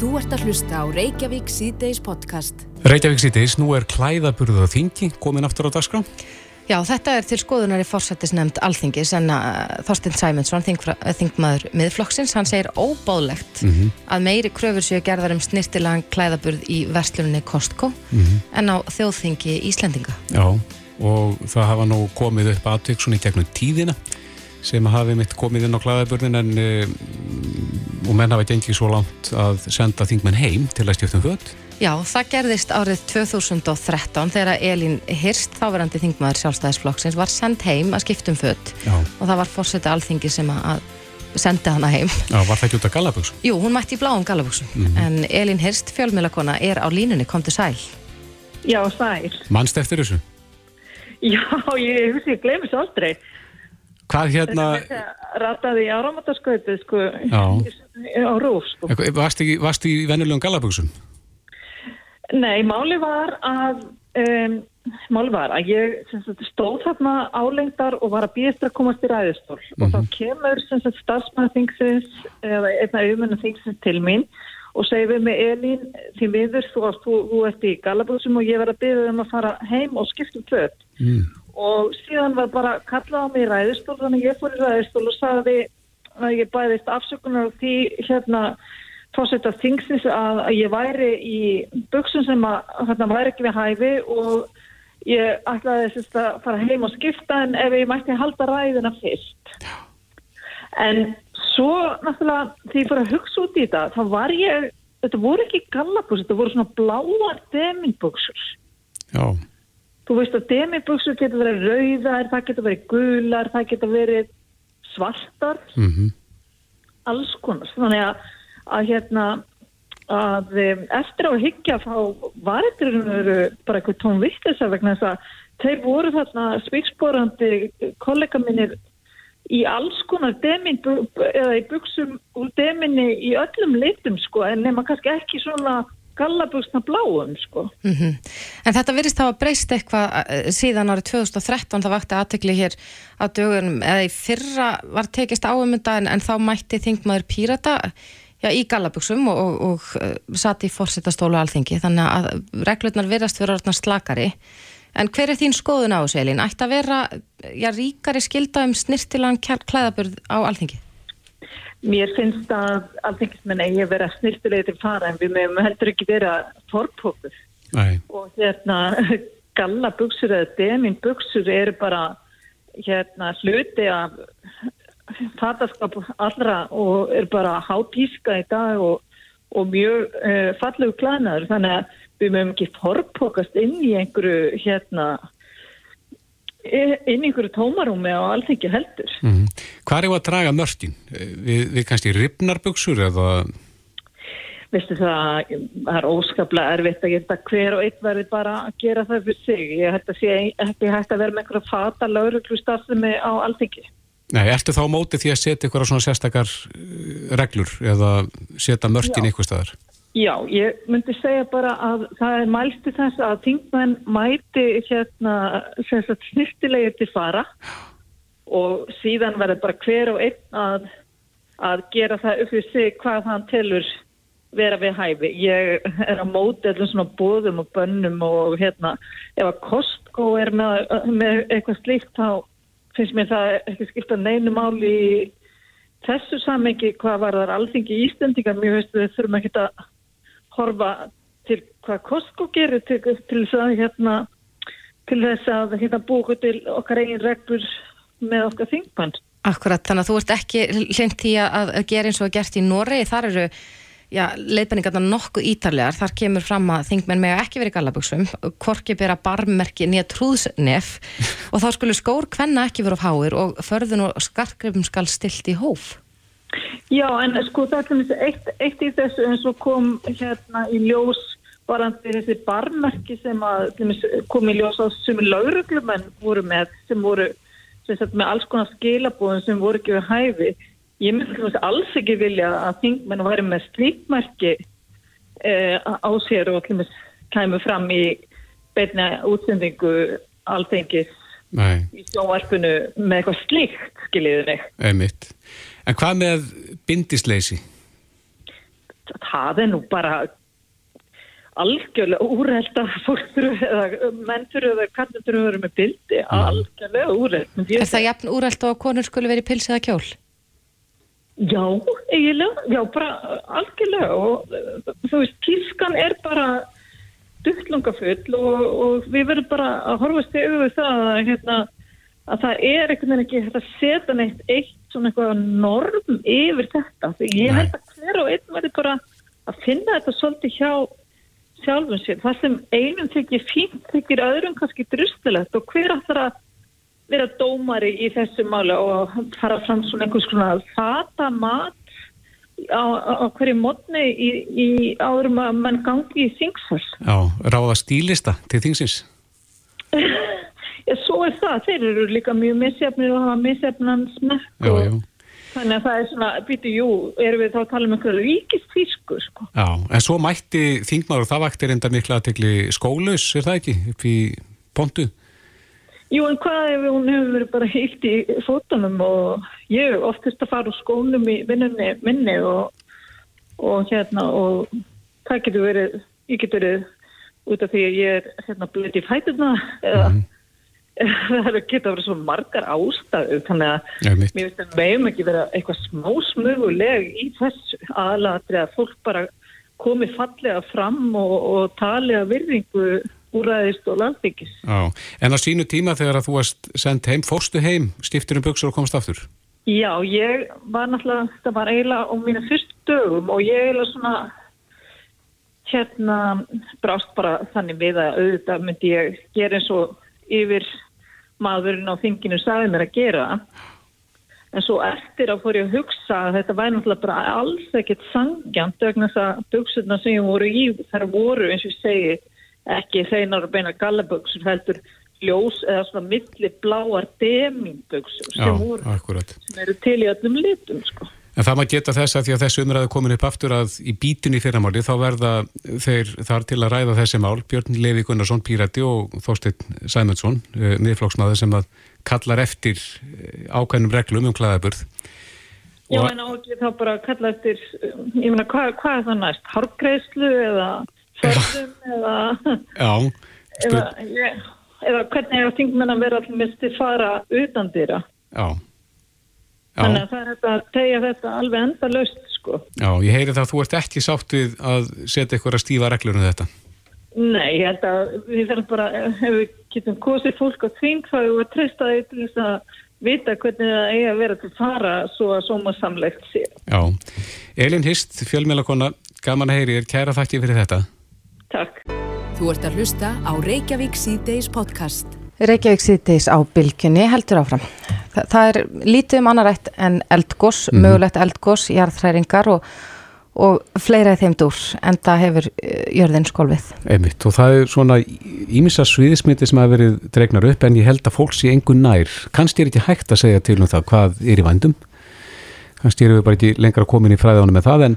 [0.00, 2.62] Þú ert að hlusta á Reykjavík C-Days podcast.
[2.88, 6.00] Reykjavík C-Days, nú er klæðaburða þingi komin aftur á dagskrá.
[6.70, 12.48] Já, þetta er til skoðunar í fórsættisnefnd Alþingis en uh, Þorstein Sæmundsson, þingmaður miðflokksins, hann
[12.48, 13.90] segir óbáðlegt mm -hmm.
[14.16, 18.40] að meiri kröfur séu gerðar um snirtilegan klæðaburð í versluninni Kostko mm -hmm.
[18.56, 20.16] en á þjóðþingi Íslendinga.
[20.32, 20.48] Já,
[21.00, 23.94] og það hafa nú komið upp aðtök svona í tegnum tíðina
[24.62, 27.59] sem hafi mitt komið inn á klæðaburðin en um,
[28.10, 31.52] og menn hafa gengið svo langt að senda þingmenn heim til að stjórnum född.
[31.80, 38.04] Já, það gerðist árið 2013 þegar Elín Hirst, þáverandi þingmaður sjálfstæðisflokksins, var sendt heim að
[38.04, 40.82] skiptum född og það var fórseti alþingi sem að
[41.38, 42.10] sendi hana heim.
[42.28, 43.40] Já, var það ekki út af gallaböksum?
[43.46, 45.06] Jú, hún mætti í bláum gallaböksum, mm -hmm.
[45.06, 47.78] en Elín Hirst, fjölmjölakona, er á línunni, kom til sæl.
[48.66, 49.30] Já, sæl.
[49.48, 50.18] Mannst eftir þessu?
[51.22, 51.44] Já,
[51.78, 53.14] ég hef sér glemis aldrei.
[54.10, 54.66] Hvað hérna...
[55.40, 58.90] Rataði í áramataskautu, sko, á rúf, sko.
[59.14, 60.90] Varst í vennulegum gallaböksum?
[62.34, 63.84] Nei, máli var að
[64.18, 64.60] um,
[65.12, 69.10] máli var að ég sagt, stóð þarna álengdar og var að býðast að komast í
[69.10, 69.82] ræðistól mm -hmm.
[69.84, 70.10] og þá mhm.
[70.18, 70.62] kemur
[71.02, 72.08] stafsmæðingsins
[72.42, 74.26] eða einna auðmennar þingsins til mín
[74.74, 75.86] og segir við með Elín
[76.18, 79.30] því viður þú, þú, þú ert í galabúsum og ég verði að býða um að
[79.30, 81.24] fara heim og skiptum tvöld mm.
[81.60, 85.16] Og síðan var bara kallað á mig í ræðistól þannig ég fór í ræðistól og
[85.18, 85.56] sagði
[86.20, 87.74] að ég bæðist afsökunar og því
[88.06, 88.42] hérna
[89.16, 91.40] fórsetta þingsins að, að ég væri í
[91.92, 94.60] buksum sem að hérna væri ekki við hæfi og
[95.08, 99.54] ég ætlaði þess að fara heim og skipta en ef ég mætti halda ræðina fyrst.
[100.78, 101.14] En
[101.54, 101.72] svo
[102.04, 104.68] náttúrulega því ég fór að hugsa út í þetta þá var ég,
[105.04, 108.44] þetta voru ekki gallabús, þetta voru svona bláar deminbuksur.
[109.10, 109.24] Já.
[110.10, 114.30] Þú veist að deminbuksur getur verið rauðar, það getur verið gular, það getur verið
[114.90, 116.08] svartar, mm -hmm.
[117.06, 117.70] alls konar.
[117.76, 118.16] Þannig að
[118.70, 119.26] að hérna
[120.10, 120.56] að
[120.98, 121.94] eftir á að higgja þá
[122.42, 125.28] var eitthvað bara eitthvað tónvittisa vegna þess að
[125.62, 127.50] þeir voru þarna spíksporandi
[128.02, 128.74] kollega minnir
[129.50, 134.84] í alls konar demin eða í buksum úr deminni í öllum litum sko en nema
[134.88, 135.84] kannski ekki svona
[136.18, 137.68] gallabugsna bláum sko.
[137.84, 138.16] Mm -hmm.
[138.64, 142.74] En þetta virðist þá að breyst eitthvað eh, síðan árið 2013 það vakti aðtökli hér
[143.20, 147.78] á dögunum eða í fyrra var tekist áumynda en, en þá mætti þingmaður Pírata
[148.42, 152.28] já, í gallabugsum og, og, og uh, satt í fórsettastólu alþengi þannig að
[152.66, 154.32] reglurnar verðast vera orðnar slakari
[154.94, 156.42] en hver er þín skoðun á þessu Elín?
[156.42, 157.00] Ætti að vera
[157.54, 160.80] já, ríkari skilda um snirtilan klæðaburð á alþengi?
[161.80, 166.08] Mér finnst að alþengismenn eigi að vera snirtilegir til fara en við meðum heldur ekki
[166.10, 166.32] vera
[166.72, 167.36] forpókur
[168.10, 168.80] og hérna
[169.58, 172.02] gallabugsur eða deminbugsur eru bara
[172.84, 174.18] hérna hluti af
[175.40, 179.00] fattaskap allra og er bara hátíska í dag og,
[179.56, 185.06] og mjög uh, fallegu klænaður þannig að við mögum ekki forpokast inn í einhverju hérna
[186.64, 189.10] inn í einhverju tómarúmi á allþengi heldur.
[189.22, 189.66] Mm -hmm.
[189.88, 190.94] Hvað er það að draga mörgin?
[191.10, 193.28] Við, við kannski ripnarböksur eða?
[194.70, 195.50] Vistu það,
[195.84, 199.40] það er óskaplega erfitt að geta hver og einn verði bara að gera það fyrir
[199.44, 199.62] sig.
[199.80, 200.20] Ég hætti að
[201.14, 203.82] að vera með einhverja fata lauruglu stafsumi á allþengi.
[204.30, 208.10] Nei, ertu þá mótið því að setja á svona sérstakar eh, reglur eða
[208.62, 209.74] setja mörkin ykkur staðar?
[210.10, 215.34] Já, ég myndi segja bara að það er mælstu þess að þingmenn mæti hérna
[215.86, 217.44] snirtilegir til fara
[218.50, 220.88] og síðan verður bara hver og einn að,
[221.62, 223.86] að gera það upp fyrir sig hvað hann telur
[224.58, 225.30] vera við hæfi.
[225.44, 228.96] Ég er að móti allir svona bóðum og bönnum og hérna
[229.36, 232.42] ef að Costco er með, með eitthvað slíkt þá
[232.98, 235.14] finnst mér það ekki skilta neinu máli í
[236.08, 239.86] þessu samengi hvað var þar alþingi í Íslandingar mjög veist við þurfum ekki að
[240.60, 240.90] horfa
[241.48, 244.16] til hvað Costco gerir til, til þess að hérna
[245.10, 247.66] til þess að hérna búið til okkar eigin reglur
[248.20, 249.16] með okkar þingpann
[249.48, 252.62] Akkurat, þannig að þú ert ekki hlind í að gera eins og að gert í
[252.64, 253.44] Noregi, þar eru
[254.12, 255.96] já, leiðbenningarna nokkuð ítarlegar.
[255.96, 258.26] Þar kemur fram að þingmenn með ekki verið gallaböksum,
[258.60, 260.92] korki bera barmerki nýja trúðsnef.
[261.54, 265.48] Og þá skulle skór hvenna ekki verið á háir og förðun og skarkrifum skal stilt
[265.48, 265.94] í hóf
[266.90, 271.20] Já, en sko það er eitt, eitt í þessu eins og kom hérna í ljós
[271.70, 273.70] varandi þessi barmerki sem að
[274.32, 277.28] kom í ljós á sem lauruglumenn voru með sem voru
[277.86, 280.50] sem sagt, með alls konar skilabóðum sem voru ekki við hæfi
[281.00, 284.50] Ég myndi alls ekki vilja að þingmenn væri með slíkmerki
[285.48, 286.66] eh, á sér og
[287.32, 288.02] kæmu fram í
[288.76, 289.94] beina útsendingu
[290.44, 291.08] alþengis
[291.56, 291.88] Nei.
[291.96, 294.66] í sjóarpunu með eitthvað slíkt, skiljiðu mig.
[294.76, 295.30] Einmitt.
[295.90, 296.48] En hvað með
[296.86, 297.58] bindisleysi?
[299.30, 300.20] það er nú bara
[301.60, 306.20] algjörlega úrælt að fólk þurfu eða menn þurfu eða kallir þurfu að vera með bildi
[306.36, 310.04] algjörlega úrælt Er það jafn úrælt og að konur skulle verið pils eða kjól?
[311.40, 311.64] Já,
[312.12, 314.08] eiginlega, já bara algjörlega.
[314.12, 316.46] Og þú veist, tískan er bara
[317.46, 321.56] duttlungafull og, og við verðum bara að horfast í auðvitað það að, hérna,
[322.28, 327.12] að það er einhvern veginn ekki að setja neitt eitt svona eitthvað norm yfir þetta.
[327.18, 328.96] Því ég held að hver og einn verður bara
[329.50, 330.72] að finna þetta svolítið hjá
[331.64, 332.20] sjálfum sér.
[332.22, 336.38] Það sem einum tekir fínt tekir öðrum kannski drustilegt og hver aftur að
[337.10, 341.74] vera dómari í þessu máli og fara fram svona einhvers konar fata mat
[342.70, 342.82] á,
[343.24, 344.68] á hverju mótni í, í
[345.00, 346.84] áðurum að mann gangi í þingsfall.
[347.02, 347.16] Já,
[347.50, 349.00] ráða stílista til þingsins.
[350.86, 351.62] Já, svo er það.
[351.68, 354.98] Þeir eru líka mjög misjafnir og hafa misjafnan smekk og
[355.50, 359.16] þannig að það er svona, býtu, jú, erum við þá að tala um einhverju ríkistísku,
[359.24, 359.48] sko.
[359.56, 363.74] Já, en svo mætti þingmaður og það vakti reynda mikla aðtegli skólaus, er það ekki,
[363.90, 364.14] upp í
[364.78, 365.08] pontu?
[366.10, 368.14] Jú, en hvað ef hún hefur verið bara heilt í
[368.46, 372.72] fótunum og ég hef oftast að fara úr skónum í vinnunni minni og,
[373.62, 374.72] og hérna og
[375.28, 376.00] það getur verið,
[376.32, 376.88] ég getur verið
[377.50, 379.52] út af því að ég er hérna blöðt í fætuna
[379.86, 380.18] eða mm.
[381.46, 384.34] það getur verið svo margar ástæðu þannig að mitt.
[384.36, 389.24] mér finnst að hefum ekki verið eitthvað smá smuguleg í þessu aðlatri að fólk bara
[389.80, 392.86] komi fallega fram og, og tali að virðingu
[393.36, 394.50] úræðist og landbyggis.
[394.66, 394.90] Já,
[395.22, 398.72] en á sínu tíma þegar að þú varst sendt heim, fórstu heim, stiftur um buksur
[398.72, 399.22] og komst aftur?
[399.68, 404.14] Já, ég var náttúrulega, þetta var eiginlega á mínu fyrst dögum og ég eiginlega svona
[405.70, 406.18] hérna
[406.82, 409.94] brást bara þannig við að auðvitað myndi ég gera eins og
[410.30, 410.66] yfir
[411.44, 413.26] maðurinn á þinginu sagði mér að gera
[414.50, 418.06] en svo eftir að fór ég að hugsa að þetta væri náttúrulega bara alls ekkert
[418.10, 422.16] sangjant vegna þess að buksurna sem ég voru í þar voru eins og ég segi
[422.70, 424.80] ekki hreinar og beina gallaböksur heldur
[425.24, 431.08] ljós eða svona milli bláar demingböksur Já, sem, sem eru til í öllum litum sko.
[431.38, 433.94] En það maður geta þess að því að þessu umræðu komin upp aftur að í
[434.02, 435.30] bítunni fyrramáli þá verða
[435.62, 440.74] þeir þar til að ræða þessi mál Björn Levi Gunnarsson, Pírati og Þorstein Sæmundsson, uh,
[440.82, 441.68] miðflokksmaður sem að
[442.08, 444.86] kallar eftir eh, ákveðnum reglum um klæðaburð.
[445.90, 447.60] Já, en á ekki þá bara kalla eftir,
[447.90, 449.42] um, ég meina, hvað, hvað er það næst?
[449.52, 450.68] Hárgreislu eða
[451.20, 452.14] förðum eða,
[452.78, 452.92] Já,
[453.68, 453.84] eða,
[454.86, 457.12] eða hvernig er að þingmenn að vera allir misti fara
[457.42, 458.00] utan dýra?
[458.30, 458.46] já.
[459.84, 462.60] Þannig að það er þetta að tegja þetta alveg enda löst, sko.
[462.80, 465.92] já, ég heyri það að þú ert ekki sátt við að setja ykkur að stífa
[465.92, 466.48] reglur um þetta.
[467.20, 471.16] Nei, ég held að við verðum bara, ef við getum kosið fólk á þing, þá
[471.20, 472.78] erum við að treysta því til þess að
[473.10, 476.44] vita hvernig það eigi að vera til fara svo að sóma samlegt sé.
[476.70, 476.80] Já.
[477.66, 478.92] Elin Hist, fjölmjölakona,
[479.24, 480.82] gaman að heyri þér, kæra þakki fyrir þetta.
[481.50, 481.82] Takk.
[482.38, 485.19] Þú ert að hlusta á Reykjavík C-Days podcast.
[485.40, 487.62] Reykjavík síðdeis á bylgjunni heldur áfram.
[488.12, 492.66] Þa, það er lítið um annarætt en eldgós, mögulegt eldgós, jarðhræringar og,
[493.40, 496.66] og fleira í þeim dúr en það hefur eh, jörðin skólfið.
[496.92, 501.08] Einmitt, og það er svona ímissa sviðismyndi sem hafa verið dregnar upp en ég held
[501.08, 502.12] að fólk sé engu nær.
[502.36, 504.74] Kannski er ekki hægt að segja til um það hvað er í vændum.
[505.80, 507.96] Kannski erum við bara ekki lengra komin í fræðanum með það en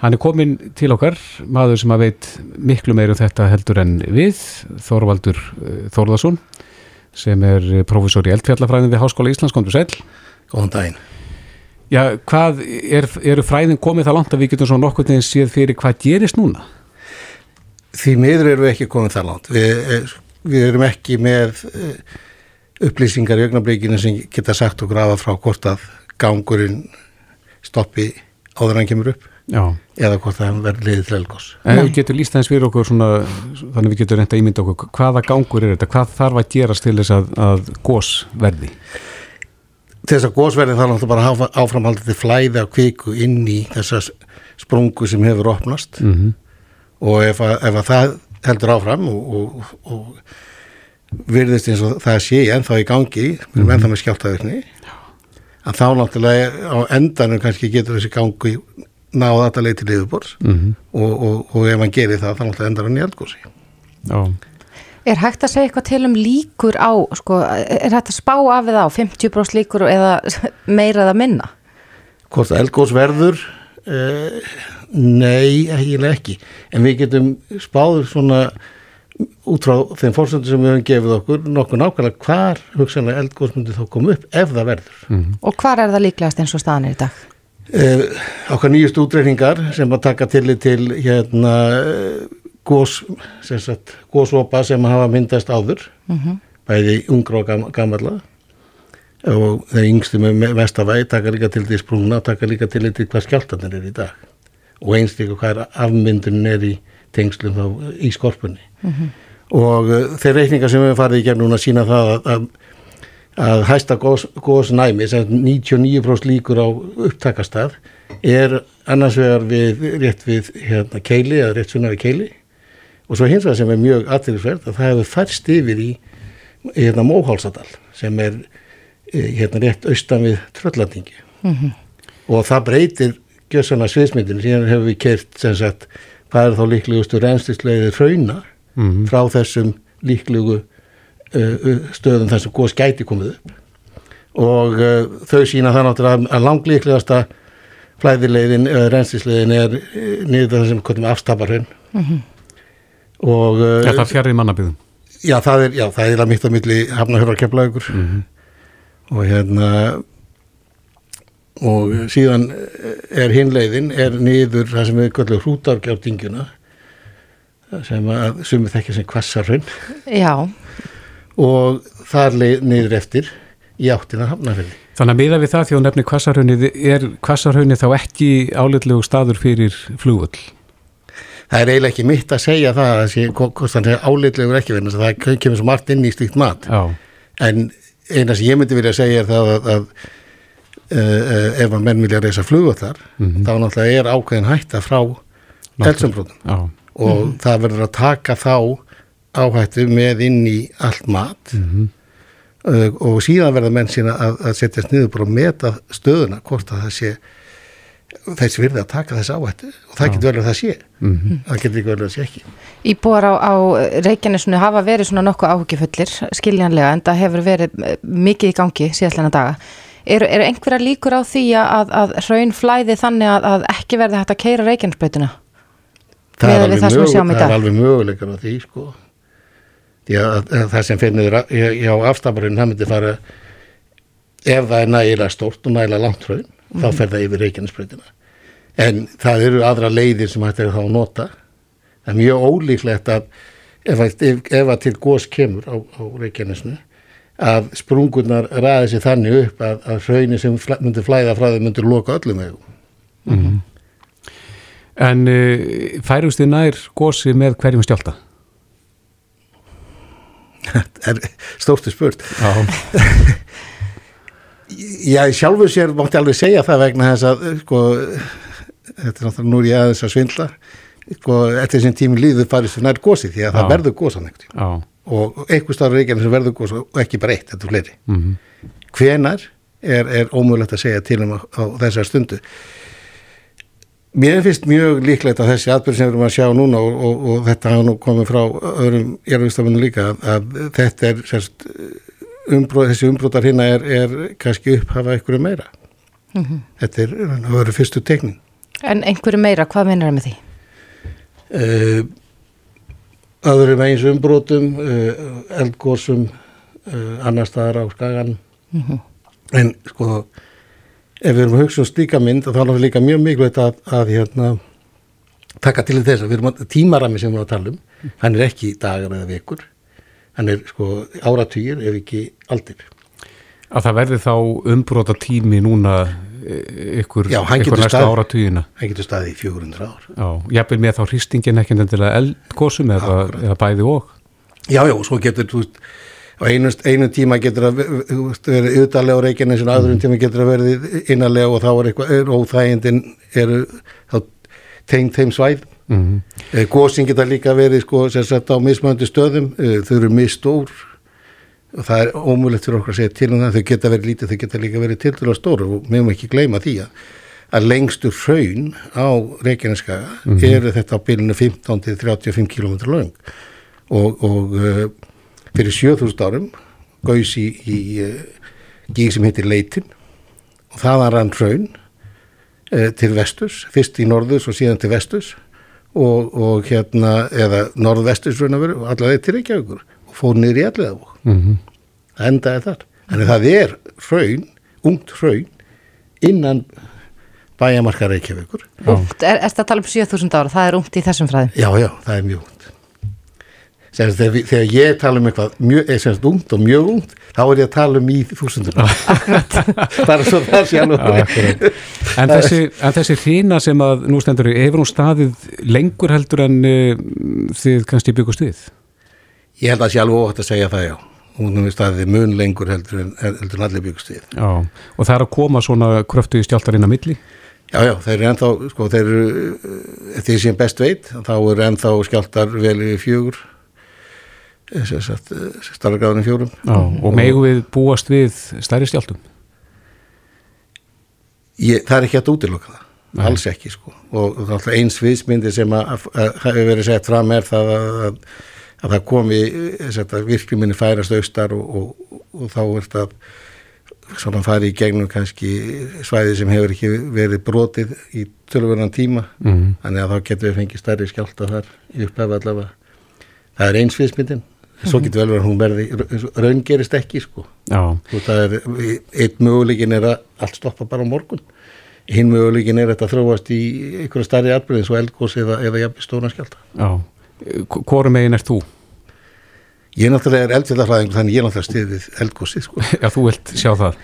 [0.00, 1.14] hann er komin til okkar,
[1.46, 4.42] maður sem að veit miklu meir um þetta heldur en við,
[4.82, 6.40] Þorvaldur eh, Þórðarsson
[7.16, 9.88] sem er professor í eldfjallafræðin við Háskóla Íslands, komdu sæl.
[10.50, 10.98] Góðan daginn.
[11.90, 15.50] Já, hvað er, eru fræðin komið það langt að við getum svo nokkur neginn séð
[15.50, 16.62] fyrir hvað gerist núna?
[17.98, 19.50] Því miður erum við ekki komið það langt.
[19.50, 20.12] Við, eh,
[20.54, 22.18] við erum ekki með eh,
[22.86, 25.82] upplýsingar í augnablikinu sem geta sagt okkur aða frá hvort að
[26.20, 26.84] gangurinn
[27.66, 28.12] stoppi
[28.54, 29.62] áður hann kemur upp Já.
[29.98, 31.46] eða hvort að hann verður liðið til elgós.
[31.64, 33.08] En við getum líst aðeins fyrir okkur svona,
[33.60, 36.86] þannig við getum reynda að ímynda okkur, hvaða gangur er þetta, hvað þarf að gerast
[36.86, 38.10] til þess að, að gós
[38.44, 38.70] verði?
[40.00, 44.00] Til þess að gósverðin þarf náttúrulega bara að áframhaldið flæði af kviku inn í þessa
[44.60, 46.30] sprungu sem hefur opnast Mm
[47.00, 48.14] og ef að, ef að það
[48.46, 53.72] heldur áfram og, og, og virðist eins og það sé ennþá í gangi, við erum
[53.74, 54.58] ennþá með skjáltavirkni
[55.60, 58.54] að þá náttúrulega á endanum kannski getur þessi gangi
[59.12, 60.74] náða þetta leið til yfirbors -hmm.
[60.92, 63.36] og, og, og ef hann gerir það þá náttúrulega endar hann í eldgósi
[64.08, 64.32] Já,
[65.04, 68.66] Er hægt að segja eitthvað til um líkur á, sko, er hægt að spá af
[68.66, 70.20] við á 50% líkur eða
[70.78, 71.48] meira eða minna?
[72.30, 73.40] hvort að eldgós verður
[73.86, 74.36] uh,
[74.92, 76.36] nei, eiginlega ekki
[76.70, 78.42] en við getum spáður svona
[79.50, 83.74] út frá þeim fórsöndu sem við höfum gefið okkur nokkuð nákvæmlega hvar hugsanlega eldgós myndi
[83.76, 86.88] þá koma upp ef það verður mm Og hvar er það líklegast eins og staðan
[86.88, 87.20] er í dag?
[87.68, 88.04] Uh,
[88.56, 91.56] okkar nýjust útreiningar sem að taka til til hérna
[92.64, 93.00] gós,
[93.42, 95.82] sem sagt, gósopa sem hafa myndast áður
[96.70, 98.18] bæði ungra og gam, gamalla.
[99.28, 103.26] Og þeir yngstu með vestavæg taka líka til því sprungna taka líka til því hvað
[103.26, 104.14] skjáltanir er í dag.
[104.80, 106.78] Og einstíku hvað er afmyndunin er í
[107.12, 108.62] tengslum þá í skorpunni.
[109.50, 112.48] Og uh, þeir reikningar sem við farið í gerð núna sína það að, að,
[113.38, 116.66] að hæsta gós, gósnæmi sem 99% líkur á
[117.06, 117.76] upptakastað
[118.26, 118.60] er
[118.90, 122.28] annars vegar við rétt við hérna, keili eða rétt sunna við keili.
[123.10, 125.90] Og svo hins vegar sem er mjög aðtilsverð að það hefur færst yfir í
[126.74, 128.36] hérna Móhálsadal sem er
[129.12, 131.16] eh, hérna rétt austan við Tröllandingi
[132.28, 133.14] og það breytir
[133.50, 135.88] gjössana sviðsmyndinu síðan hefur við kert sem sagt
[136.30, 138.36] hvað er þá líklegustu reynslisleiðir hrauna
[139.08, 139.72] frá þessum
[140.06, 140.60] líklegu
[141.30, 143.54] stöðum þar sem góðs gæti komið upp.
[144.40, 147.22] Og uh, þau sína það náttúrulega að langlíklegasta
[148.00, 151.66] flæðilegðin, uh, reynslisleiðin er uh, niður það sem komum afstafarhraun
[153.20, 154.76] og uh, Er það fjarrið mannabíðum?
[155.20, 157.90] Já, það er, já, það er að mitt á milli hafnahjörðar keflaugur
[159.10, 159.68] og hérna
[161.60, 162.46] og síðan
[163.10, 166.46] er hinleiðin er niður það sem við kallum hrútargjártinguna
[167.86, 169.66] sem að sumið þekkja sem kvassarhraun
[170.08, 170.48] Já,
[171.40, 171.80] og
[172.10, 173.32] þar leið niður eftir
[173.80, 174.78] í áttina hafnafjörði.
[175.00, 179.40] Þannig að miða við það því að nefni kvassarhaunnið er kvassarhaunnið þá ekki áleitlegu staður
[179.40, 180.42] fyrir flugvöll?
[181.50, 183.14] Það er eiginlega ekki mitt að segja það að
[183.74, 186.68] hann er álitlegur ekki verðin það kemur svo margt inn í slíkt mat.
[186.68, 186.92] Já,
[187.48, 187.70] en
[188.10, 189.86] eina sem ég myndi vilja segja er það að, að
[190.90, 195.00] uh, ef að menn vilja reysa flugvöllar þá náttúrulega er ákveðin hætta frá
[195.80, 196.56] telsumbrotum já,
[197.00, 198.54] og það verður að taka þá
[199.36, 201.54] áhættu með inn í allt mat.
[202.60, 206.72] Uh, og síðan verða menn sína að, að setjast niður bara og meta stöðuna hvort
[206.74, 207.12] að það sé
[208.36, 209.70] þessi virði að taka þessi áhættu.
[209.90, 210.74] Og það getur vel að það sé.
[211.00, 212.42] Það getur ekki vel að það sé ekki.
[212.92, 213.54] Íbúar á, á
[214.06, 218.90] Reykjanesunu hafa verið svona nokkuð áhugifullir, skiljanlega, en það hefur verið eh, mikið í gangi
[218.98, 219.54] síðastlega daga.
[220.10, 224.20] Eru er einhverja líkur á því að, að hraun flæði þannig að, að ekki verði
[224.20, 225.30] hægt að keira Reykjanesbreytuna?
[226.40, 228.86] það er, er alveg möguleikar á því sko.
[230.08, 233.12] Því að, að það sem finnir hjá afstafurinn það myndi fara
[234.40, 236.96] ef það er nægilega stórt og nægilega langt hraun þá Mhm.
[236.96, 238.10] fer það yfir Reykjanesbreytina
[238.80, 241.24] en það eru aðra leiðir sem hægt er þá að nota
[242.06, 243.24] það er mjög ólíklegt að
[243.84, 246.76] ef, ef, ef að til gós kemur á, á Reykjanesnu
[247.40, 251.64] að sprungurnar ræði sér þannig upp að, að hraunir sem flæ, myndir flæða frá þeim
[251.68, 253.60] myndir loka öllum eigum
[255.00, 258.14] En uh, færust þið nær gósi með hverjum stjálta?
[261.08, 261.20] er
[261.58, 262.24] stórtu spurt.
[262.40, 262.50] Já,
[265.04, 267.80] Já, sjálfur sér mátti alveg segja það vegna þess að sko,
[268.86, 270.46] þetta er náttúrulega nú ég aðeins að svindla
[271.16, 273.70] sko, eftir þessum tími líður farið svo nær gósi því að það Já.
[273.72, 274.28] verður gósan
[275.10, 277.96] og einhver starf reykjarnir sem verður gósa og ekki bara eitt, þetta er fleiri.
[278.06, 278.36] Mhm,
[278.98, 279.46] hvenar
[279.82, 282.38] er, er ómögulegt að segja til um á, á þessar stundu
[284.12, 287.26] Mér finnst mjög líklegt að þessi atbyrð sem við erum að sjá núna og, og,
[287.30, 288.40] og þetta hafa nú komið frá
[288.70, 291.66] öðrum jærfistafinu líka að, þetta er sérst,
[292.50, 295.68] umbróð, þessi umbrótar hérna er, er kannski upphafa einhverju meira.
[296.34, 298.36] Þetta er það verður fyrstu teknin.
[298.82, 300.34] En einhverju meira, hvað meinar það með því?
[301.50, 302.02] Uh,
[303.50, 305.24] öðrum eins umbrótum, uh,
[305.62, 306.26] eldgósum,
[306.90, 308.36] uh, annar staðar á skagan.
[309.54, 310.24] En sko,
[311.20, 313.82] ef við erum að hugsa um slíka mynd, þá er það líka mjög mikilvægt að,
[313.98, 314.52] að hérna,
[315.64, 318.38] taka til þess að við erum að, tímarami sem við erum að tala um, hann
[318.38, 319.66] er ekki dagar eða vikur,
[320.38, 320.88] hann er sko
[321.20, 322.24] áratugir ef ekki
[322.54, 322.84] aldir.
[323.70, 324.34] að það verði þá
[324.74, 328.64] umbróta tími núna eh, ykkur, Já, hann ykkur næsta áratugina.
[328.80, 330.08] Það getur staðið í 400 ár.
[330.16, 334.16] Já, jafnvel með þá hristingin ekki endilega eldgósum eða, eða bæði og.
[334.70, 335.78] Já, já, og svo getur, þú veist,
[336.40, 337.80] á einu, einu tíma getur að
[338.48, 342.30] verið auðarlega á reikinu en öðrum tíma getur að verið innarlega og þá er eitthvað,
[342.32, 343.00] óþægindin
[343.36, 343.58] eru
[344.10, 344.16] þá
[344.90, 345.66] tengd þeim svæð.
[345.90, 346.20] Mm -hmm.
[346.52, 350.70] Eh, Gósin geta líka verið sko sem sagt á mismöndi stöðum, eh, þau eru misstór.
[351.76, 354.28] Og það er ómulegt fyrir okkur að segja til um það, þau geta verið lítið,
[354.28, 356.88] þau geta líka verið til að stóra og mér má ekki gleyma því að,
[357.52, 359.08] að lengstur hraun á
[359.42, 360.08] Reykjaneskaga
[360.42, 363.12] eru þetta á bylunu 15 til 35 km lang
[363.90, 364.90] og, og uh,
[365.56, 366.48] fyrir 7000 árum
[367.06, 368.50] gaus í, í uh,
[368.96, 369.86] gíg sem heitir Leitin.
[370.70, 375.32] Og þaðan rann hraun uh, til vesturs, fyrst í norðus og síðan til vesturs.
[375.90, 379.82] Og, og hérna, eða norðvestus raun að vera, og allavega til Reykjavíkur.
[380.10, 381.58] Og fór niður í allega Mm
[382.20, 382.86] það endaði þar.
[383.10, 383.74] Að það er
[384.06, 384.46] hraun,
[384.86, 385.48] ungt hraun
[386.30, 386.64] innan
[387.60, 388.64] bæjamarka Reykjavíkur.
[388.84, 391.54] Ungt, er, er þetta að tala um 7000 ára, það er ungt í þessum fræðum?
[391.56, 392.49] Já, já, það er mjög
[393.96, 397.42] þegar, þegar ég tala um eitthvað mjög, eh, sem sagt ungt og mjög ungt, þá
[397.44, 398.78] er ég að tala um í þúsundur.
[400.10, 401.68] Bara svo það sé alveg.
[402.20, 402.60] En þessi,
[402.98, 407.04] þessi hrína sem að nú stendur, hefur hún staðið lengur heldur en uh,
[407.60, 408.64] þið kannski byggust við?
[409.60, 410.96] Ég held að sé alveg óhætt að segja það, já.
[411.40, 414.24] Hún er staðið mun lengur heldur en, heldur en allir byggust við.
[414.36, 417.20] Já, og það er að koma svona kröftu í stjáltar inn að milli?
[417.70, 421.62] Já, já, þeir eru ennþá, sko, þeir eru, eh, því sem best veit, þá eru
[421.68, 423.38] ennþá skjáltar vel í fjögur,
[424.70, 426.50] starfgráðin fjórum.
[426.66, 429.18] Já, og megum við búast við stærri stjáltum?
[431.60, 432.86] Ég, það er ekki að útiloka það,
[433.18, 433.24] Nei.
[433.28, 433.92] alls ekki, sko.
[434.16, 434.38] Og
[434.72, 436.06] eins viðsmyndi sem að,
[436.40, 438.18] hafi verið sett fram er það að, að,
[438.80, 439.40] að það komi,
[440.30, 443.14] virkli minni færast austar og, og, og þá er það
[444.18, 445.50] svona farið í gegnum kannski
[446.02, 449.76] svæði sem hefur ekki verið brotið í tölvörðan tíma Mm.
[449.84, 452.72] þannig að þá getum við fengið stærri skjálta þar í upphafi allavega
[453.60, 454.42] það er eins viðsmyndin
[454.84, 459.96] svo getur vel verið að hún verði raun gerist ekki sko og er, einn möguleikin
[459.96, 461.42] er að allt stoppa bara á morgun
[462.10, 463.60] hinn möguleikin er að þetta þróast í
[464.04, 466.90] einhverja stærri atbyrðin svo eldgós eða, eða jafnir stóna skjálta já.
[467.70, 468.60] Hvorum megin er þú?
[469.98, 474.02] ég náttúrulega er eldfjallafræðing þannig ég náttúrulega stiðið eldgósið sko Já, þú vilt sjá það.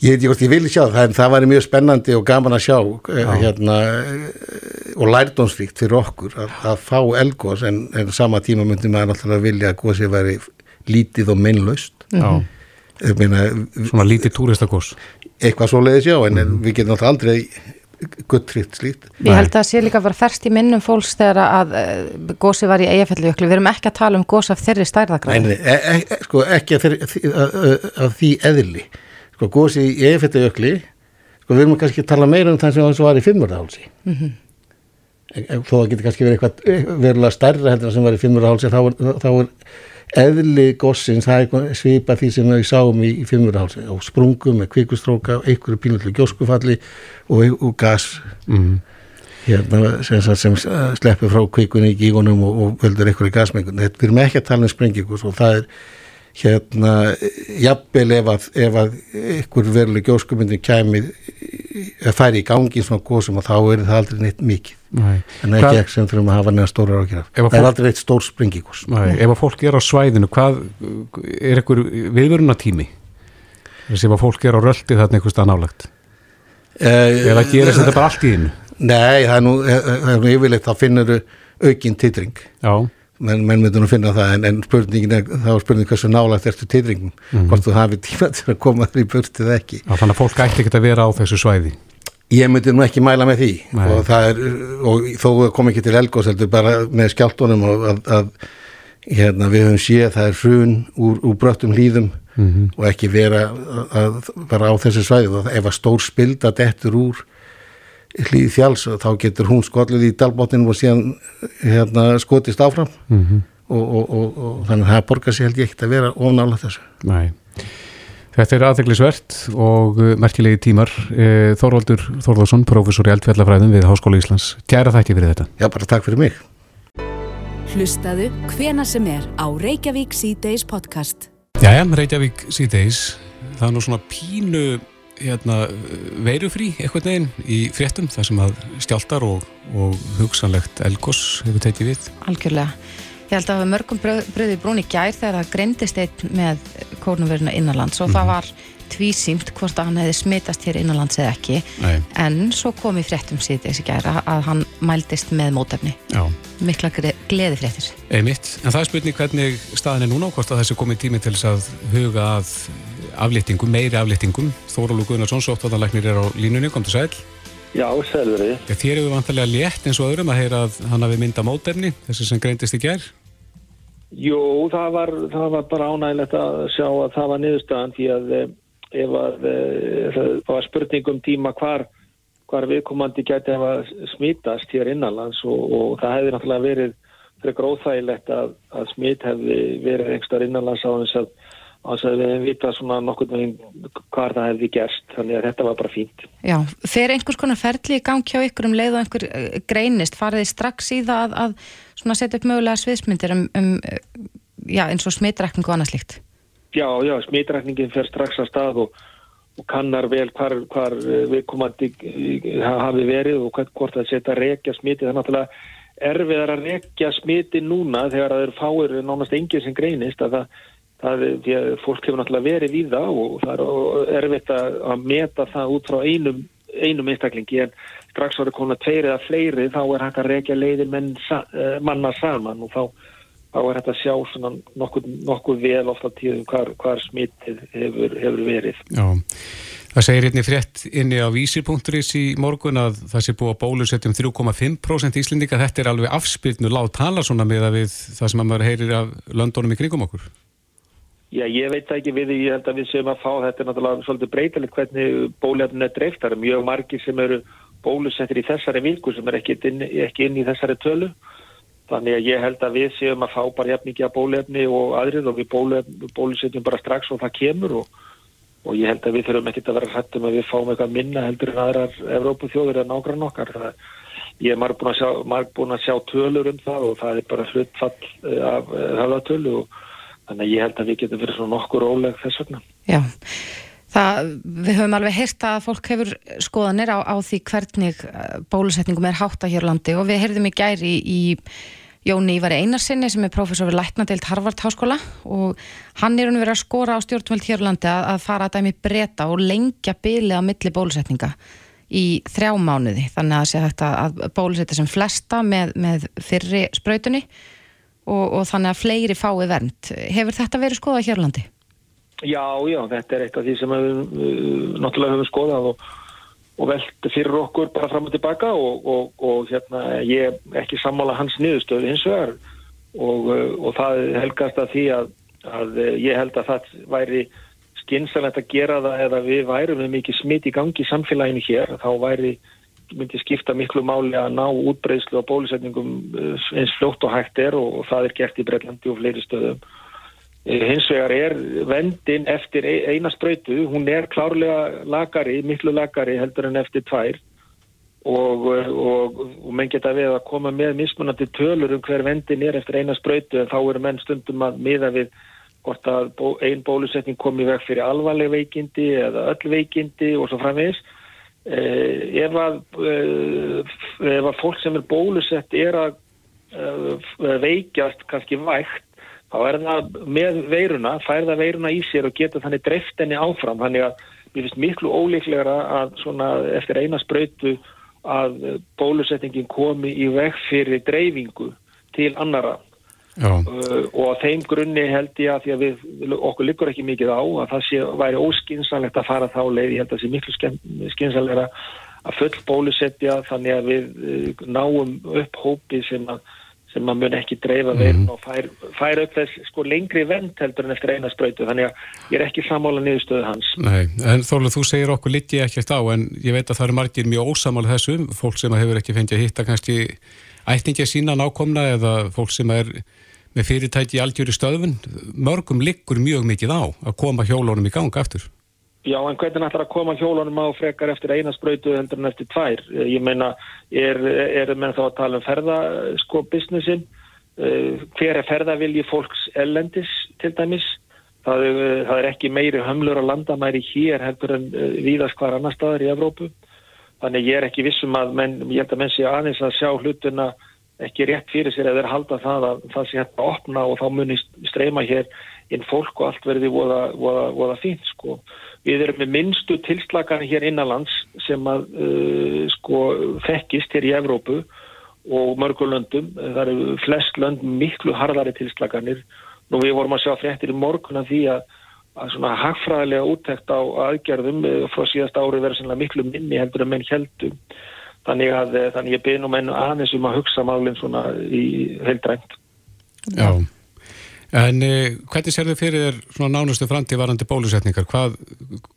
[0.00, 2.56] Ég veit ekki hvort ég vilja sjá það, en það væri mjög spennandi og gaman
[2.56, 8.14] að sjá uh, hérna, uh, og lærdómsvíkt fyrir okkur að, að fá elgós en, en
[8.16, 10.38] sama tíma myndi maður náttúrulega vilja að gósið væri
[10.88, 12.08] lítið og minnlaust.
[12.16, 12.40] Já,
[13.00, 13.46] Ég meina,
[13.88, 14.90] svona lítið túristakos.
[15.40, 17.76] eitthvað svo leiðis já, en, en við getum náttúrulega aldrei
[18.28, 19.06] guttrikt slíkt.
[19.24, 22.68] Ég held að það sé líka bara ferst í minnum fólks þegar að uh, gósi
[22.68, 23.48] var í eigafelljökli.
[23.48, 25.46] Við erum ekki að tala um gós af þeirri Nei, stærðagráð.
[25.46, 26.96] nei, e, e, sko ekki að, þeir,
[27.30, 28.84] að, að, að því eðli.
[29.40, 30.74] Sko gósið í eifettujökli,
[31.40, 33.86] sko við erum kannski að tala meira um það sem það var í fimmurahálsi.
[34.04, 34.34] Mm -hmm.
[35.64, 38.80] Þó það getur kannski verið eitthvað eh, verulega stærra heldur sem var í fimmurahálsi, þá,
[39.22, 39.48] þá er
[40.20, 44.68] eðli gósins, það er svipa því sem við sáum í, í fimmurahálsi og sprungum með
[44.74, 46.76] kvikustróka, einhverju pínullu gjóskufalli
[47.28, 48.80] og, og gas Mm.
[49.46, 53.80] hérna, sem, sem uh, sleppur frá kvikunni í gígunum og, og völdur einhverju gasmengun.
[53.80, 55.64] Við erum ekki að tala um sprengingus og það er
[56.38, 56.92] hérna
[57.60, 61.02] jafnvel ef að, ef að einhver veruleg gjóskumyndin kæmi
[62.06, 64.76] að færi í gangi svona gósum og þá er það aldrei neitt mikið.
[65.00, 65.16] Nei.
[65.46, 68.24] En ekki ekki sem þurfum að hafa neða stóra að Það er aldrei neitt stór
[68.26, 68.84] sprengingus.
[68.90, 70.60] Nei, ef að fólk er á svæðinu, hvað
[71.40, 71.82] er einhver
[72.18, 72.88] viðvörunatími?
[73.90, 75.88] Ef að fólk er á röldi þarna einhvers stað nálagt.
[76.80, 78.50] Eh, Eða gerist þetta bara allt í einu?
[78.80, 81.10] Nei, það er nú, eh, það er nú yfirleitt þá finnur
[81.60, 82.38] aukinn titring.
[82.62, 82.74] Já,
[83.20, 86.46] menn, menn myndur nú finna það en, en spurningin er, þá er spurning hversu nálægt
[86.50, 87.12] ertu titringum,
[87.50, 90.20] hvort þú hafi tíma til að koma þér í burtið eða ekki já þannig að
[90.22, 91.72] fólk ætti ekki að vera á þessu svæði.
[92.30, 93.84] ég myndi nú ekki mæla með því Nei.
[93.90, 94.40] og það er,
[94.86, 98.32] og þó kom ekki til elgós heldur bara með skjáltunum og að, að
[99.10, 102.68] hérna, við höfum séð það er hrun úr, úr bröttum hlýðum Mhm.
[102.78, 106.94] og ekki vera að, að, bara á þessu svæði og ef að stór spilda dettur
[106.96, 107.18] úr
[108.18, 111.14] hlýð fjáls þá getur hún skollið í dalbóttinum og síðan
[111.62, 115.68] hérna, skotist áfram Mm og, og, og, og þannig að það borgar sér held ég
[115.68, 116.82] ekkert að vera ofnála þessu.
[117.08, 117.30] Nei.
[118.34, 120.92] Þetta er aðteglisvert og uh, merkilegi tímar.
[121.10, 124.52] Eh, Þorvaldur Þorðarsson, professor í eldfjallafræðum við Háskóla Íslands.
[124.70, 125.48] Kæra þætti fyrir þetta.
[125.60, 126.38] Já, bara takk fyrir mig.
[127.74, 131.28] Hlustaðu hvena sem er á Reykjavík C-Days podcast.
[131.60, 133.18] Jæja, Reykjavík síðdeis.
[133.58, 134.64] Það er nú svona pínu
[135.20, 135.60] hérna,
[136.26, 141.92] veirufrí eitthvað neginn í fréttum þar sem að stjáltar og, og hugsanlegt elgos hefur tekið
[141.92, 142.10] við.
[142.30, 142.74] Algjörlega.
[143.30, 146.62] Ég held að það var mörgum bröði brún í gær þegar það greindist einn með
[147.04, 148.48] kórnumveruna innanlands og það var
[148.90, 153.04] tvísýmt hvort að hann hefði smitast hér innanlands eða ekki Nei, en svo kom í
[153.06, 156.24] fréttum síðan gær að, að hann mældist með mótefni já,
[156.66, 158.56] mikla gleði fréttir einmitt.
[158.64, 161.36] En það er spurning hvernig staðan er núna og hvort að þessi komið tími til
[161.36, 162.54] þess að huga að
[163.24, 164.50] aflýtingum, meiri aflýtingum.
[164.72, 167.10] Þórólu Guðnarsson, sóttvartanlæknir er á línunni, kom til sæl.
[167.76, 168.56] Já, selveri.
[168.66, 171.92] Já, þér hefur vantarlega létt eins og öðrum að heyra að hann hafi mynda mótefni,
[172.08, 173.04] þessi sem greindist í gær.
[174.10, 174.40] Jú,
[174.72, 178.48] það var, það var bara ánægilegt að sjá að það var niðurstaðan því að eh,
[179.04, 181.86] ef að eh, það var spurning um tíma hvar,
[182.50, 186.96] hvar viðkomandi gæti hefa smítast hér innanlands og, og það hefði náttúrulega verið
[187.40, 191.30] fyrir gróðþægilegt að, að smít hefði verið einhverstaðar innanlands á þess að
[191.80, 195.46] á þess að við hefum vita svona nokkurn veginn hvar það hefði gerst þannig að
[195.48, 196.24] þetta var bara fínt.
[196.44, 196.56] Já,
[196.94, 200.44] fer einhvers konar ferli í gang hjá ykkur um leið og einhver eh, greinist, farið
[200.44, 204.02] þið strax í það að, að svona setja upp mögulega sviðsmyndir um, um eh,
[204.68, 206.20] já, eins og smitrækning og annað slíkt
[206.70, 208.98] Já, já, smitrækningin fer strax að stað og,
[209.58, 211.88] og kannar vel hvar, hvar viðkomandi
[212.62, 215.02] hafi verið og hvort það setja að rekja smiti.
[215.02, 219.74] Það er náttúrulega erfiðar að rekja smiti núna þegar það eru fáir nánast engið sem
[219.76, 220.60] greinist að það,
[221.02, 224.80] það er því að fólk hefur náttúrulega verið í það og það er erfitt að,
[225.04, 227.78] meta það út frá einum, einum einstaklingi en
[228.10, 231.14] strax voru konar tveir eða fleiri þá er hægt að rekja leiðir menn,
[231.86, 232.82] manna saman og þá
[233.50, 238.14] þá er þetta að sjá svona nokkuð, nokkuð vel ofta tíðum hvar, hvar smittið hefur,
[238.22, 238.82] hefur verið.
[238.94, 239.06] Já,
[239.94, 244.14] það segir einni frétt inni á vísir.is í morgun að það sé búið að bólusetjum
[244.20, 245.62] 3,5% íslendinga.
[245.64, 248.94] Þetta er alveg afspilnu lág tala svona með að við það sem að maður heyrir
[249.00, 250.30] af löndunum í kringum okkur.
[251.30, 254.06] Já, ég veit ekki við, ég held að við séum að fá þetta er náttúrulega
[254.06, 256.18] svolítið breytilegt hvernig bólefnin er dreift.
[256.18, 257.42] Það eru mjög margir sem eru
[257.84, 261.12] bólusettir í þessari vilku sem er ekki inn, ekki inn í þessari tölu
[261.90, 264.92] Þannig að ég held að við séum að fá bara jafn mikið að bólefni og
[265.00, 265.48] aðrið og við
[266.14, 267.96] bólusetjum bara strax og það kemur og,
[268.62, 271.24] og ég held að við þurfum ekki að vera hrættum að við fáum eitthvað minna
[271.26, 273.50] heldur en aðrar Evrópu þjóður en ágrann okkar.
[273.56, 273.84] Það,
[274.46, 278.44] ég er marg búin, að sjá tölur um það og það er bara hlutfall eh,
[278.52, 279.80] af höfðatölu og
[280.30, 282.62] þannig að ég held að við getum verið svona nokkur óleg þess vegna.
[282.88, 283.02] Já.
[283.90, 286.10] Það, við höfum alveg heyrt að fólk hefur
[286.46, 290.46] skoðanir á, á því hvernig eh, bólusetningum er hátt að hér landi og við heyrðum
[290.46, 291.20] í gæri í, í
[292.06, 294.96] Jóni Ívari Einarsinni sem er professor við Læknadeild Harvard Háskóla
[295.28, 295.58] og
[296.00, 299.42] hann er verið að skora á stjórnvöld Hjörlandi að, að fara að dæmi breyta og
[299.42, 301.34] lengja bylið á milli bólusetninga
[301.90, 306.68] í þrjá mánuði þannig að það sé hægt að bólusetja sem flesta með, með fyrri
[306.78, 307.24] spröytunni
[308.10, 309.94] og, og þannig að fleiri fái vernd.
[310.18, 311.46] Hefur þetta verið skoðað Hjörlandi?
[312.20, 314.00] Já, já, þetta er eitt af því sem við
[314.82, 315.90] náttúrulega höfum skoðað og
[316.60, 321.36] og velt fyrir okkur bara fram og tilbaka og, og, hérna ég ekki sammála hans
[321.40, 322.34] niðurstöðu hins vegar
[323.00, 323.30] og,
[323.78, 325.12] það helgast að því að,
[325.60, 327.22] að ég held að það væri
[327.80, 331.76] skynsalegt að gera það eða við værum með mikið smitt í gangi í samfélaginu hér
[331.80, 332.34] þá væri
[332.96, 337.58] myndi skipta miklu máli að ná útbreyslu og bólusetningum eh, eins fljótt og hægt er
[337.58, 339.62] og það er gert í Breitlandi og fleiri stöðum
[340.46, 341.34] Eh, hins vegar er
[341.68, 347.18] vendin eftir eina spröytu, hún er klárlega lagari, miklu lagari heldur en eftir tvær
[348.08, 352.56] og, og, og menn geta við að koma með mismunandi tölur um hver vendin er
[352.56, 355.12] eftir eina spröytu en þá eru menn stundum að miða við
[355.60, 356.08] hvort að
[356.40, 360.80] einn bólusetning komi veg fyrir alvarleg veikindi eða öll veikindi og svo framvegis.
[361.48, 363.60] Eh, ef, að, eh,
[364.12, 365.94] ef að fólk sem er bólusett er að
[366.52, 368.84] eh, veikjast kannski vægt
[369.32, 373.62] þá er það með veiruna, færða veiruna í sér og geta þannig dreift henni áfram.
[373.62, 374.02] Þannig að
[374.34, 377.54] mér finnst miklu ólíklegra að svona eftir eina spröytu
[378.04, 381.54] að bólusetningin komi í veg fyrir dreifingu
[381.96, 382.58] til annara.
[383.20, 385.84] Uh, og á þeim grunni held ég að því að við,
[386.16, 389.82] okkur liggur ekki mikið á að það sé, væri óskinsanlegt að fara þá leið, ég
[389.82, 391.46] held að það sé miklu skinsanlegra
[392.00, 396.22] að full bólusetja þannig að við uh, náum upp hópi sem að
[396.70, 397.80] sem maður mun ekki dreifa mm.
[397.82, 398.46] veirun og fær,
[398.78, 402.26] fær upp þess sko lengri vend heldur en eftir eina spröytu þannig að ég er
[402.28, 403.48] ekki samála niðurstöðu hans.
[403.58, 406.78] Nei, en Þólu þú segir okkur liti ekkert á en ég veit að það eru
[406.78, 409.78] margir mjög ósamála þessu fólk sem hefur ekki fengið að hitta kannski
[410.50, 412.70] ættingja sína nákomna eða fólk sem er
[413.36, 414.76] með fyrirtæki í algjöru stöðun
[415.14, 418.26] mörgum liggur mjög mikið á að koma hjólónum í gang aftur
[418.80, 422.28] Já, en hvernig ætlar að koma hjólunum á frekar eftir eina spröytu heldur en eftir
[422.32, 422.62] tvær?
[422.72, 423.34] Ég meina,
[423.68, 426.86] er, er menn þá að tala um ferðasko businessin?
[427.40, 429.90] Uh, hver er ferðavilji fólks ellendis
[430.20, 430.64] til dæmis?
[431.28, 435.20] Það, uh, það er ekki meiri hömlur að landa mæri hér heldur en uh, víðast
[435.20, 436.30] hvar annar staðar í Evrópu.
[437.04, 439.74] Þannig ég er ekki vissum að menn, ég held að menn sé aðeins að sjá
[439.76, 440.30] hlutuna
[440.86, 443.86] ekki rétt fyrir sér eða halda það að það sé hægt að opna og þá
[443.96, 445.08] munist streyma hér
[445.50, 448.18] inn fólk og allt verði voða, voða, voða fínt sko.
[448.66, 450.92] Við erum með minnstu tilslagan hér innanlands
[451.26, 452.82] sem að uh, sko
[453.26, 454.42] þekkist hér í Evrópu
[455.10, 456.12] og mörgulöndum.
[456.18, 459.02] Það eru flest lönd miklu harðari tilslaganir.
[459.50, 461.42] Nú við vorum að sjá fréttir í morgun að því að,
[461.98, 466.74] að svona hagfræðilega úttekt á aðgerðum uh, frá síðast ári verður miklu minni heldur en
[466.76, 467.36] menn heldum.
[468.10, 471.44] Þannig að uh, þannig ég byrjum enn aðeins um að hugsa málinn svona í
[471.86, 472.36] heildrænt.
[473.14, 473.30] Já.
[474.30, 477.86] En eh, hvernig sér þau fyrir svona nánustu framtíðvarandi bólusetningar?
[477.90, 478.14] Hvað,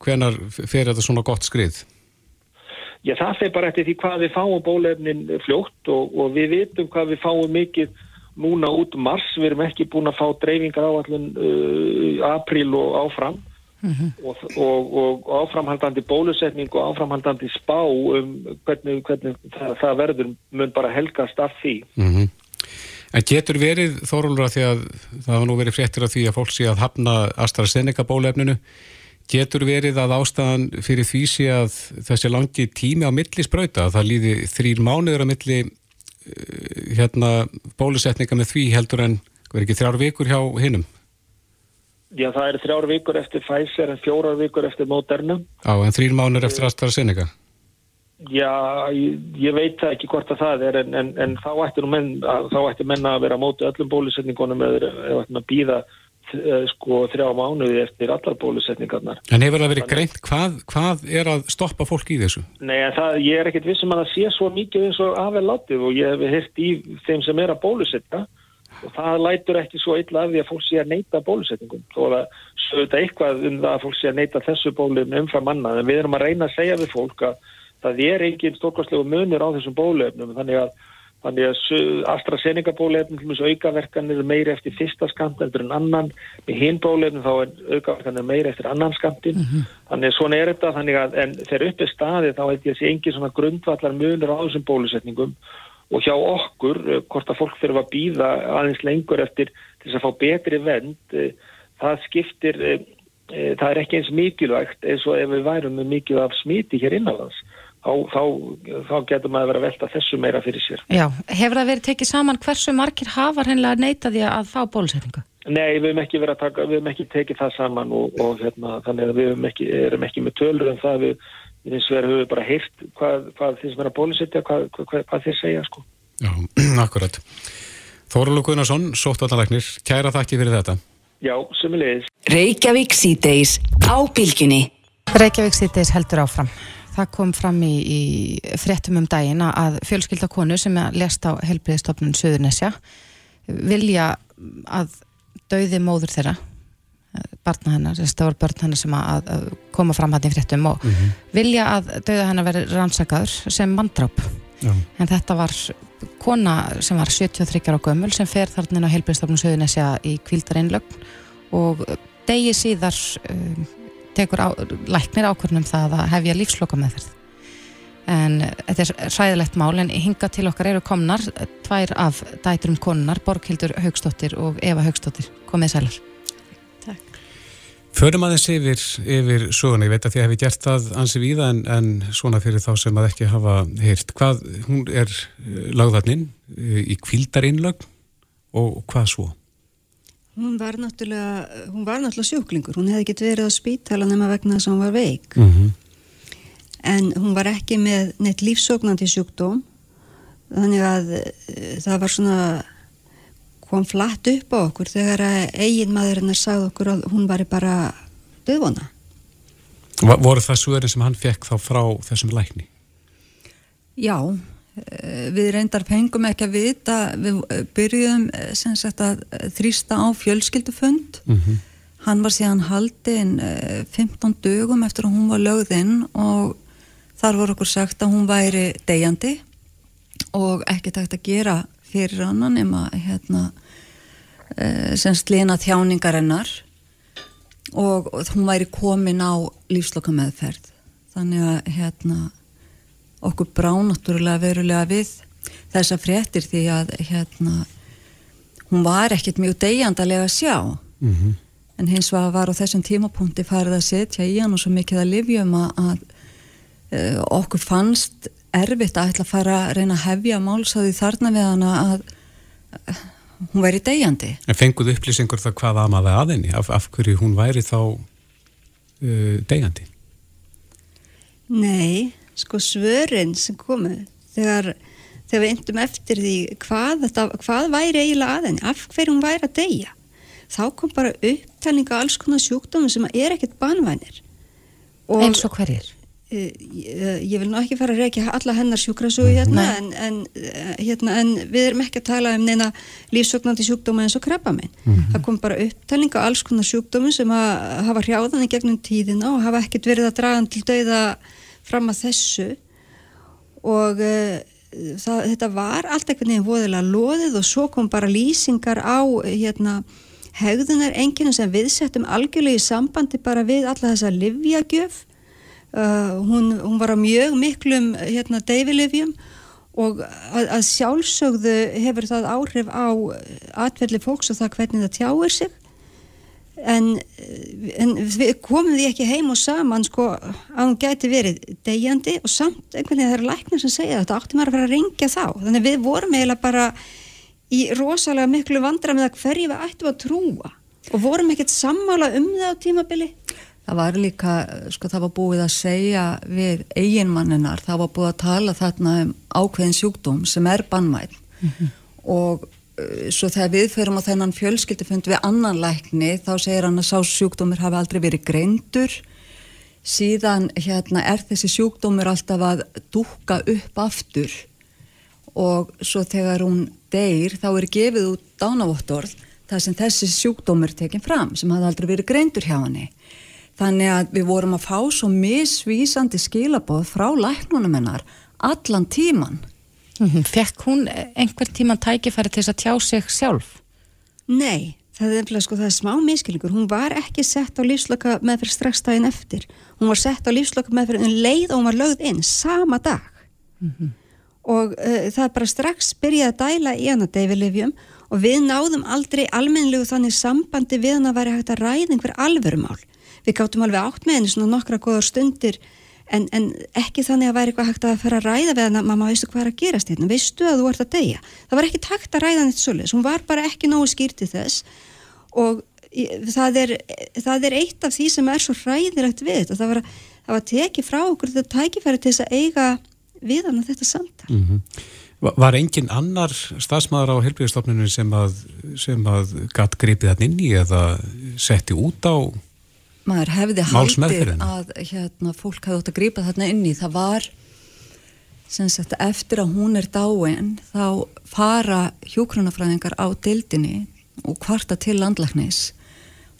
[0.01, 1.83] hvenar fyrir þetta svona gott skrið?
[3.05, 6.89] Já, það fyrir bara eftir því hvað við fáum bólefnin fljótt og, og við vitum
[6.89, 8.03] hvað við fáum mikið
[8.41, 9.27] núna út mars.
[9.37, 13.41] Við erum ekki búin að fá dreifingar á allin uh, april og áfram
[13.83, 14.11] mm -hmm.
[14.23, 14.95] og, og,
[15.27, 17.81] og áframhaldandi bólusetning og áframhaldandi spá
[18.17, 21.83] um hvernig, hvernig það, það verður mun bara helgast af því.
[21.95, 22.21] Mhm.
[22.21, 22.29] Mm
[23.13, 24.79] En getur verið, Þórólur, að því að
[25.21, 28.55] það hafa nú verið fréttir af því að fólk sé að hafna AstraZeneca bólefninu,
[29.31, 31.75] Getur verið að ástæðan fyrir því sé að
[32.09, 35.69] þessi langi tími á milli spröyta, að það líði þrýr mánuður á milli uh,
[36.97, 37.29] hérna
[37.79, 39.15] bólusetninga með því heldur en
[39.47, 40.83] verður ekki þrjár vikur hjá hinnum?
[42.13, 45.39] Já, það er þrjár vikur eftir Pfizer en fjórar vikur eftir Moderna.
[45.63, 47.27] Já, en þrýr mánuður eftir AstraZeneca?
[48.31, 48.53] Já,
[48.95, 51.49] ég, ég veit ekki hvort að það er en, en, en þá
[51.89, 52.11] menn,
[52.85, 55.81] menna að vera á móti öllum bólusetningunum eða ættir að býða
[56.33, 59.19] Eh, sko þrjá mánuði eftir allar bólusetningarnar.
[59.29, 62.41] En hefur það verið greint hvað, hvað er að stoppa fólk í þessu?
[62.63, 65.83] Nei, það, ég er ekkert vissum að það sé svo mikið eins og afvel látið
[65.85, 66.71] og ég hef hirt í
[67.05, 68.23] þeim sem er að bólusetna
[68.85, 72.15] og það lætur ekki svo illa af því að fólk sé að neyta bólusetningum og
[72.15, 75.89] það sögða eitthvað um það að fólk sé að neyta þessu bólum umfram manna en
[75.89, 77.51] við erum að reyna að segja við fólk að
[77.83, 80.75] það er engin stórkvæmslegu munir á þessum bólefnum þannig að
[81.23, 86.09] Þannig að AstraZeneca bólefnum aukaverkanir er meiri eftir fyrsta skamt eftir en annan.
[86.47, 89.37] Með hinn bólefnum þá er aukaverkanir meiri eftir annan skamtin.
[89.39, 89.69] Mm -hmm.
[89.91, 90.73] Þannig að svona er þetta.
[90.77, 91.15] Þannig að
[91.47, 95.35] þegar upp er staðið þá að sé engin svona grundvallar munur á þessum bólusetningum
[95.91, 99.51] og hjá okkur, eh, hvort að fólk fyrir að býða aðeins lengur eftir
[99.83, 101.33] þess að fá betri vend, eh,
[101.81, 106.23] það skiptir, eh, það er ekki eins mikilvægt eins og ef við værum með mikið
[106.23, 107.35] af smiti hér innanlands
[107.83, 108.23] þá, þá,
[108.87, 110.83] þá getur maður að velta þessu meira fyrir sér.
[110.87, 115.23] Já, hefur það verið tekið saman hversu margir hafar hennilega neytaði að fá bólusetningu?
[115.43, 119.09] Nei, við hefum ekki taka, við hefum ekki tekið það saman og, og hérna, þannig
[119.09, 121.25] að við ekki, erum ekki með tölur en um það við,
[121.69, 125.05] eins og verðum við bara heyrt hvað, hvað þeir sem er að bólusetja, hvað, hvað,
[125.09, 125.83] hvað þeir segja sko.
[126.23, 126.31] Já,
[126.85, 127.19] akkurat.
[128.13, 130.77] Þóralu Gunnarsson, sóttvallalæknir, kæra þakki fyrir þetta.
[131.23, 132.09] Já, sumulegis.
[132.29, 134.67] Reykjavík síðdeis á bylginni.
[135.15, 136.51] Reykjavík síðdeis heldur áfram.
[136.93, 138.01] Það kom fram í, í
[138.61, 142.69] fréttum um daginn að fjölskyldakonu sem lest á helbriðstofnun Suðurnesja
[143.47, 144.11] vilja
[144.69, 144.99] að
[145.49, 146.35] dauði móður þeirra
[147.45, 150.83] barna hennar, þetta voru börn hennar sem að, að koma fram hann í fréttum og
[150.83, 151.11] mm -hmm.
[151.33, 154.23] vilja að dauða hennar veri rannsakaður sem manndráp.
[154.63, 155.51] En þetta var
[156.23, 161.03] kona sem var 73 ára gömul sem fer þarna á helbriðstofnun Suðurnesja í kvildareinlögn
[161.51, 161.83] og
[162.27, 162.95] degi síðar
[163.29, 163.65] um,
[164.15, 164.47] tekur á,
[164.87, 167.11] læknir ákvörnum það að hefja lífsloka með þess
[168.09, 171.23] en þetta er ræðilegt mál en hinga til okkar eru komnar
[171.63, 176.01] tvær af dæturum konunar Borghildur Haugstóttir og Eva Haugstóttir komið sælar
[177.93, 181.59] Förum aðeins yfir, yfir söguna, ég veit að þið hefði gert það ansi víða en,
[181.69, 183.53] en svona fyrir þá sem að ekki hafa
[183.83, 186.25] heyrt, hvað hún er eh, lagðarninn
[186.57, 187.85] eh, í kvildarínlögn
[188.57, 189.27] og hvað svo?
[190.33, 194.57] Hún var náttúrulega, hún var náttúrulega sjúklingur, hún hefði getið verið á spítala nema vegna
[194.57, 195.37] þess að hún var veik.
[195.37, 195.69] Mm -hmm.
[196.83, 199.61] En hún var ekki með neitt lífsóknandi sjúkdóm,
[200.49, 202.39] þannig að uh, það var svona,
[203.73, 205.25] kom flatt upp á okkur þegar
[205.57, 207.75] eigin maðurinn sagði okkur að hún var bara
[208.45, 208.89] döðvona.
[210.03, 212.69] Voru það svörin sem hann fekk þá frá þessum lækni?
[213.97, 214.17] Já,
[214.73, 219.19] Eh, við reyndar fengum ekki að vita við eh, byrjuðum eh, sagt, að
[219.53, 221.59] þrýsta á fjölskyldufönd mm -hmm.
[222.07, 223.37] hann var síðan haldinn
[223.93, 226.57] 15 dögum eftir að hún var lögðinn og
[227.21, 229.35] þar voru okkur sagt að hún væri degjandi
[230.33, 231.55] og ekki takt að gera
[231.85, 233.51] fyrir hann nema hérna,
[234.99, 236.49] sem slina þjáningarinnar
[237.73, 239.33] og, og hún væri komin á
[239.71, 240.71] lífsloka meðferð
[241.13, 242.17] þannig að hérna
[243.23, 245.13] okkur bránáttúrulega verulega við
[245.73, 247.63] þessa fréttir því að hérna
[248.69, 251.33] hún var ekkert mjög degjandalega að sjá mm -hmm.
[251.77, 254.99] en hins var, var á þessum tímapunkti farið að setja í hann og svo mikið
[254.99, 255.99] að livjum að, að
[256.93, 261.43] uh, okkur fannst erfitt að ætla að fara að reyna að hefja málsaði þarna við
[261.43, 262.01] hann að
[263.51, 267.63] hún væri degjandi En fenguð upplýsingur það hvað amaði aðinni af, af hverju hún væri
[267.65, 269.87] þá uh, degjandi?
[271.53, 273.91] Nei sko svörin sem komu
[274.33, 274.73] þegar,
[275.29, 279.57] þegar við endum eftir því hvað, þetta, hvað væri eiginlega aðeins, af hverjum væri að
[279.59, 279.93] deyja
[280.53, 284.21] þá kom bara upptælinga alls konar sjúkdómi sem er ekkert banvænir
[285.07, 285.85] og, eins og hverjir?
[286.33, 290.15] Ég, ég vil ná ekki fara að reykja alla hennar sjúkrasúi hérna en, en,
[290.79, 292.71] hérna en við erum ekki að tala um neina
[293.13, 294.71] lífsögnandi sjúkdóma eins og krabba minn.
[294.83, 295.11] Mm -hmm.
[295.13, 299.43] Það kom bara upptælinga alls konar sjúkdómi sem að hafa hrjáðan í gegnum tíðina og
[299.45, 301.17] hafa ekkert verið að draga til dauða
[301.63, 302.49] fram að þessu
[303.63, 304.39] og uh,
[304.97, 309.83] það, þetta var allt ekkert nefn voðilega loðið og svo kom bara lýsingar á hérna
[310.33, 315.03] hegðunar enginu sem viðsettum algjörlega í sambandi bara við alla þessa livjagjöf
[315.73, 319.13] uh, hún, hún var á mjög miklum hérna deyfilivjum
[319.73, 322.87] og að, að sjálfsögðu hefur það áhrif á
[323.65, 325.59] atverðli fólks og það hvernig það tjáir sig.
[326.63, 326.91] En,
[327.81, 332.29] en við komum því ekki heim og saman sko að hún gæti verið degjandi og
[332.29, 335.09] samt einhvern veginn það eru læknir sem segja þetta átti maður að fara að ringja
[335.09, 335.25] þá.
[335.41, 336.67] Þannig við vorum eiginlega bara
[337.53, 340.53] í rosalega miklu vandra með að hverju við ættum að trúa
[340.91, 343.09] og vorum ekkert sammála um það á tímabili
[343.63, 344.31] Það var líka,
[344.75, 349.13] sko það var búið að segja við eiginmanninar, það var búið að tala þarna um
[349.31, 351.69] ákveðin sjúkdóm sem er bannmæl mm -hmm.
[352.03, 356.79] og uh, svo þegar við ferum á þennan fjölskyldufund við annan lækni þá segir hann
[356.79, 358.91] að sá sjúkdómur hafi aldrei verið greindur.
[359.83, 364.31] Síðan hérna er þessi sjúkdómur alltaf að dúka upp aftur.
[365.35, 369.15] Og svo þegar hún deyr þá er gefið út dánavottorð
[369.47, 372.91] þar sem þessi sjúkdómur tekinn fram sem hafi aldrei verið greindur hjá henni
[373.59, 378.03] Þannig að við vorum að fá svo misvísandi skilaboð frá læknunum hennar
[378.37, 379.39] allan tíman.
[379.99, 380.23] -hmm.
[380.27, 383.49] Fekk hún einhver tíman tækifæri til þess að tjá sig sjálf?
[384.27, 386.53] Nei, það er, sko, það er smá miskilningur.
[386.53, 389.47] Hún var ekki sett á lífslöka meðferð strax daginn eftir.
[389.79, 393.03] Hún var sett á lífslöka meðferð en leið og hún var lögð inn sama dag.
[393.59, 393.91] Mm -hmm.
[394.43, 397.73] Og uh, það bara strax byrjaði að dæla í hana deyfilifjum
[398.09, 402.13] og við náðum aldrei almennlegu þannig sambandi við hann að vera hægt að ræða einhver
[402.17, 402.79] alvörumál
[403.25, 405.59] við gáttum alveg átt með henni svona nokkra góðar stundir.
[406.13, 408.89] En, en ekki þannig að væri eitthvað hægt að fara að ræða við hann að
[408.89, 411.21] mamma veistu hvað er að gerast hérna, veistu að þú ert að deyja?
[411.47, 414.27] Það var ekki takt að ræða hann eitt svolítið hún var bara ekki nógu skýrti
[414.29, 414.65] þess.
[415.39, 415.63] Og
[416.33, 416.73] það er,
[417.21, 419.81] það er eitt af því sem er svo ræðilegt við þetta, það var,
[420.25, 422.67] það var tekið frá okkur þetta tækifæri til þess að eiga
[423.23, 424.29] við hann að þetta samtal.
[424.29, 424.83] Mm -hmm.
[425.23, 428.33] Var engin annar stafsmæðar á helbíðastofnunum sem að,
[429.07, 430.99] að gatt gripið hann inn í eða
[431.39, 432.27] setti út á
[433.09, 436.73] maður hefði haldið að hérna, fólk hefði átt að grípa þarna inn í.
[436.77, 437.29] Það var
[438.53, 441.81] sagt, eftir að hún er dáin þá fara
[442.13, 443.87] hjókrunafræðingar á dildinni
[444.23, 445.73] og kvarta til landlæknis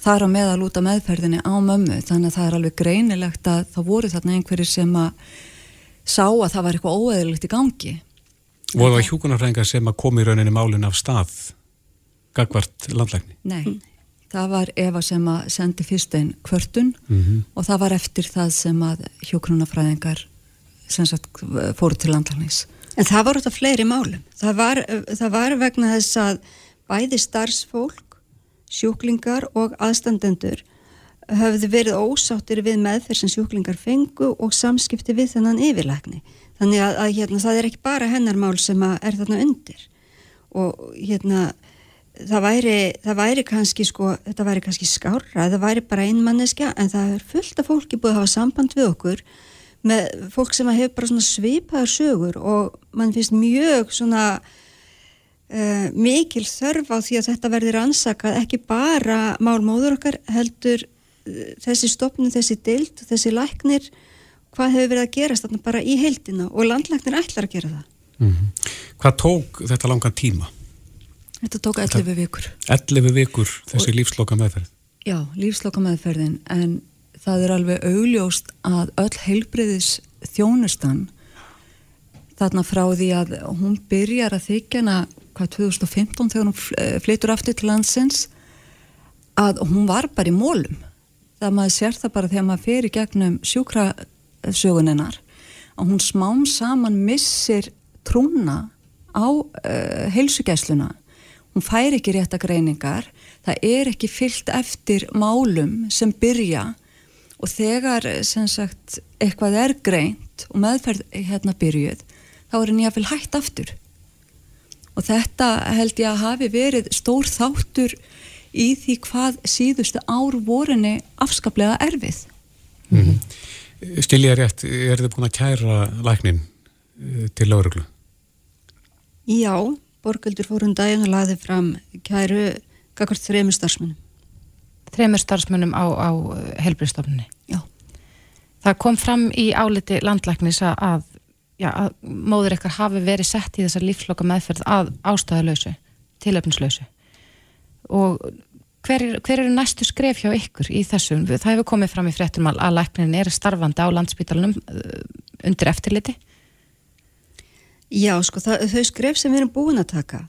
[0.04, 2.00] þar á meðal út af meðferðinni á mömmu.
[2.04, 5.38] Þannig að það er alveg greinilegt að það voru þarna einhverjir sem að
[6.04, 7.96] sá að það var eitthvað óeðlilegt í gangi.
[8.74, 11.34] Voru það hjókrunafræðingar sem að komi í rauninni málun af stað
[12.36, 13.38] gagvart landlækni?
[13.48, 13.93] Nei
[14.34, 17.42] það var Eva sem að sendi fyrst einn kvörtun mm -hmm.
[17.54, 20.26] og það var eftir það sem að hjókrunafræðingar
[20.88, 21.30] sem sagt
[21.78, 22.66] fóru til landlægnis.
[22.98, 24.22] En það var þetta fleiri málum.
[24.38, 24.86] Það var,
[25.18, 26.40] það var vegna þess að
[26.90, 28.18] bæði starfsfólk,
[28.70, 30.64] sjúklingar og aðstandendur
[31.32, 36.22] höfðu verið ósáttir við meðferð sem sjúklingar fengu og samskipti við þennan yfirlækni.
[36.60, 39.88] Þannig að, að hérna, það er ekki bara hennarmál sem er þarna undir
[40.54, 41.54] og hérna
[42.30, 46.92] það væri, það væri kannski sko, þetta væri kannski skára, það væri bara einmanniska en
[46.92, 49.24] það er fullt af fólki búið að hafa samband við okkur
[49.84, 56.46] með fólk sem hefur bara svona svipaður sögur og mann finnst mjög svona uh, mikil
[56.48, 62.32] þörf á því að þetta verður ansakað ekki bara málmóður okkar heldur uh, þessi stopnum,
[62.32, 63.92] þessi dild, þessi læknir
[64.54, 67.86] hvað hefur verið að gerast þarna bara í heildina og landlæknir ætlar að gera það
[68.24, 68.74] mm -hmm.
[69.04, 70.48] Hvað tók þetta langan tíma?
[71.44, 72.46] Þetta tók 11 vikur.
[72.72, 74.70] 11 vikur þessi lífsloka meðferð?
[75.04, 76.78] Já, lífsloka meðferðin en
[77.20, 79.90] það er alveg augljóst að öll heilbriðis
[80.24, 81.10] þjónustan
[82.40, 84.96] þarna frá því að hún byrjar að þykjana
[85.36, 88.26] hvað 2015 þegar hún eh, flytur aftur til landsins
[89.40, 90.80] að hún var bara í mólum.
[91.42, 95.20] Það maður sér það bara þegar maður fer í gegnum sjúkrasöguninnar
[95.74, 97.72] að hún smám saman missir
[98.08, 98.70] trúna
[99.14, 100.92] á uh, heilsugæsluna
[101.54, 103.08] hún fær ekki rétta greiningar,
[103.46, 106.74] það er ekki fyllt eftir málum sem byrja
[107.44, 112.04] og þegar sem sagt eitthvað er greint og meðferð hérna byrjuð,
[112.52, 113.74] þá er henni að fylg hægt aftur.
[114.94, 117.96] Og þetta held ég að hafi verið stór þáttur
[118.54, 122.26] í því hvað síðustu ár vorinni afskaplega erfið.
[122.90, 124.02] Mm -hmm.
[124.06, 127.84] Stilja rétt, er þið búin að kæra læknin eh, til lauruglu?
[129.28, 132.52] Já, Borgöldur fórum daginn og laði fram kæru
[132.98, 133.96] kakart þremur starfsmunum.
[134.94, 137.26] Þremur starfsmunum á, á uh, helbriðstofnunni?
[137.50, 137.62] Já.
[138.64, 141.06] Það kom fram í áliti landlæknis að,
[141.60, 145.74] já, að móður eitthvað hafi verið sett í þessa lífsloka meðferð að ástæðalösu,
[146.24, 146.86] tilöfnislösu.
[147.92, 148.20] Og
[148.88, 151.26] hver, hver eru næstu skref hjá ykkur í þessum?
[151.32, 155.02] Það hefur komið fram í fréttum að læknin er starfandi á landsbytalunum uh,
[155.48, 156.16] undir eftirliti.
[157.94, 160.24] Já, sko, það, þau skref sem við erum búin að taka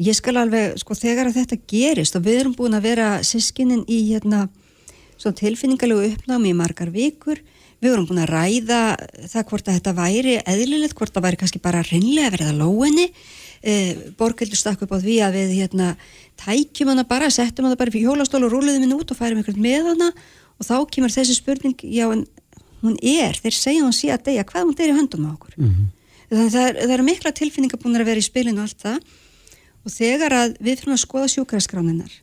[0.00, 3.82] ég skal alveg, sko, þegar að þetta gerist og við erum búin að vera sískinnin
[3.90, 4.46] í hérna,
[5.20, 7.42] svona tilfinningalegu uppnámi í margar vikur
[7.82, 8.80] við erum búin að ræða
[9.28, 13.08] það hvort að þetta væri eðlilegt, hvort það væri kannski bara reynlega verið að lóinni
[13.62, 13.72] e,
[14.18, 15.88] borgildur stakk upp á því að við hérna
[16.40, 19.62] tækjum hana bara, settum hana bara fyrir hjólastól og rúluðum henni út og færum einhvern
[19.62, 20.12] með hana.
[20.60, 22.22] Og þá kemur þessi spurning, já en
[22.82, 25.58] hún er, þeir segja hún sé að deyja, hvað hún deyri höndum á okkur?
[25.58, 25.90] Mm -hmm.
[26.32, 28.98] Þannig að það, er, eru mikla tilfinningar búin að vera í spilinu og allt það
[29.82, 32.18] og þegar að við fyrir að skoða sjúkaraskráninar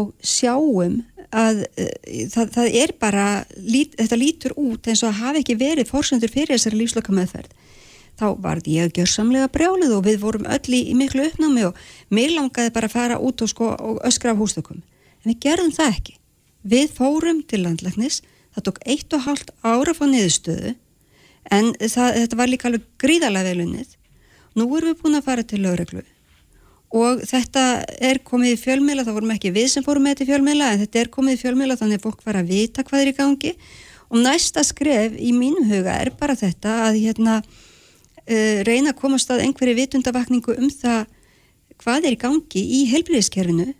[0.00, 1.00] og sjáum
[1.30, 1.90] að uh,
[2.32, 3.26] það, það er bara
[3.58, 7.54] lít, þetta lítur út eins og að hafa ekki verið fórsendur fyrir þessari lífsloka meðferð
[8.20, 11.78] þá varð ég gjörsamlega brjálið og við vorum öll í, í miklu uppnámi og
[12.12, 14.82] mér langaði bara að fara út og, sko, og öskra af hústökum.
[15.22, 16.16] En við gerðum það ekki.
[16.70, 18.20] Við fórum til landlæknis,
[18.54, 20.74] það tók eitt og halvt ára frá niðurstöðu
[21.50, 23.94] en það, þetta var líka alveg gríðarlega velunnið.
[24.58, 26.02] Nú erum við búin að fara til lögreglu
[26.90, 30.30] og þetta er komið í fjölmjöla, það vorum ekki við sem fórum með þetta í
[30.32, 33.10] fjölmjöla en þetta er komið í fjölmjöla þannig að fólk var að vita hvað er
[33.12, 33.52] í gangi
[34.10, 39.30] og næsta skref í mínum huga er bara þetta að hérna uh, reyna að komast
[39.30, 41.06] að einhverju vitundavakningu um það
[41.80, 43.70] hvað er í gangi í helbriðiskerfinu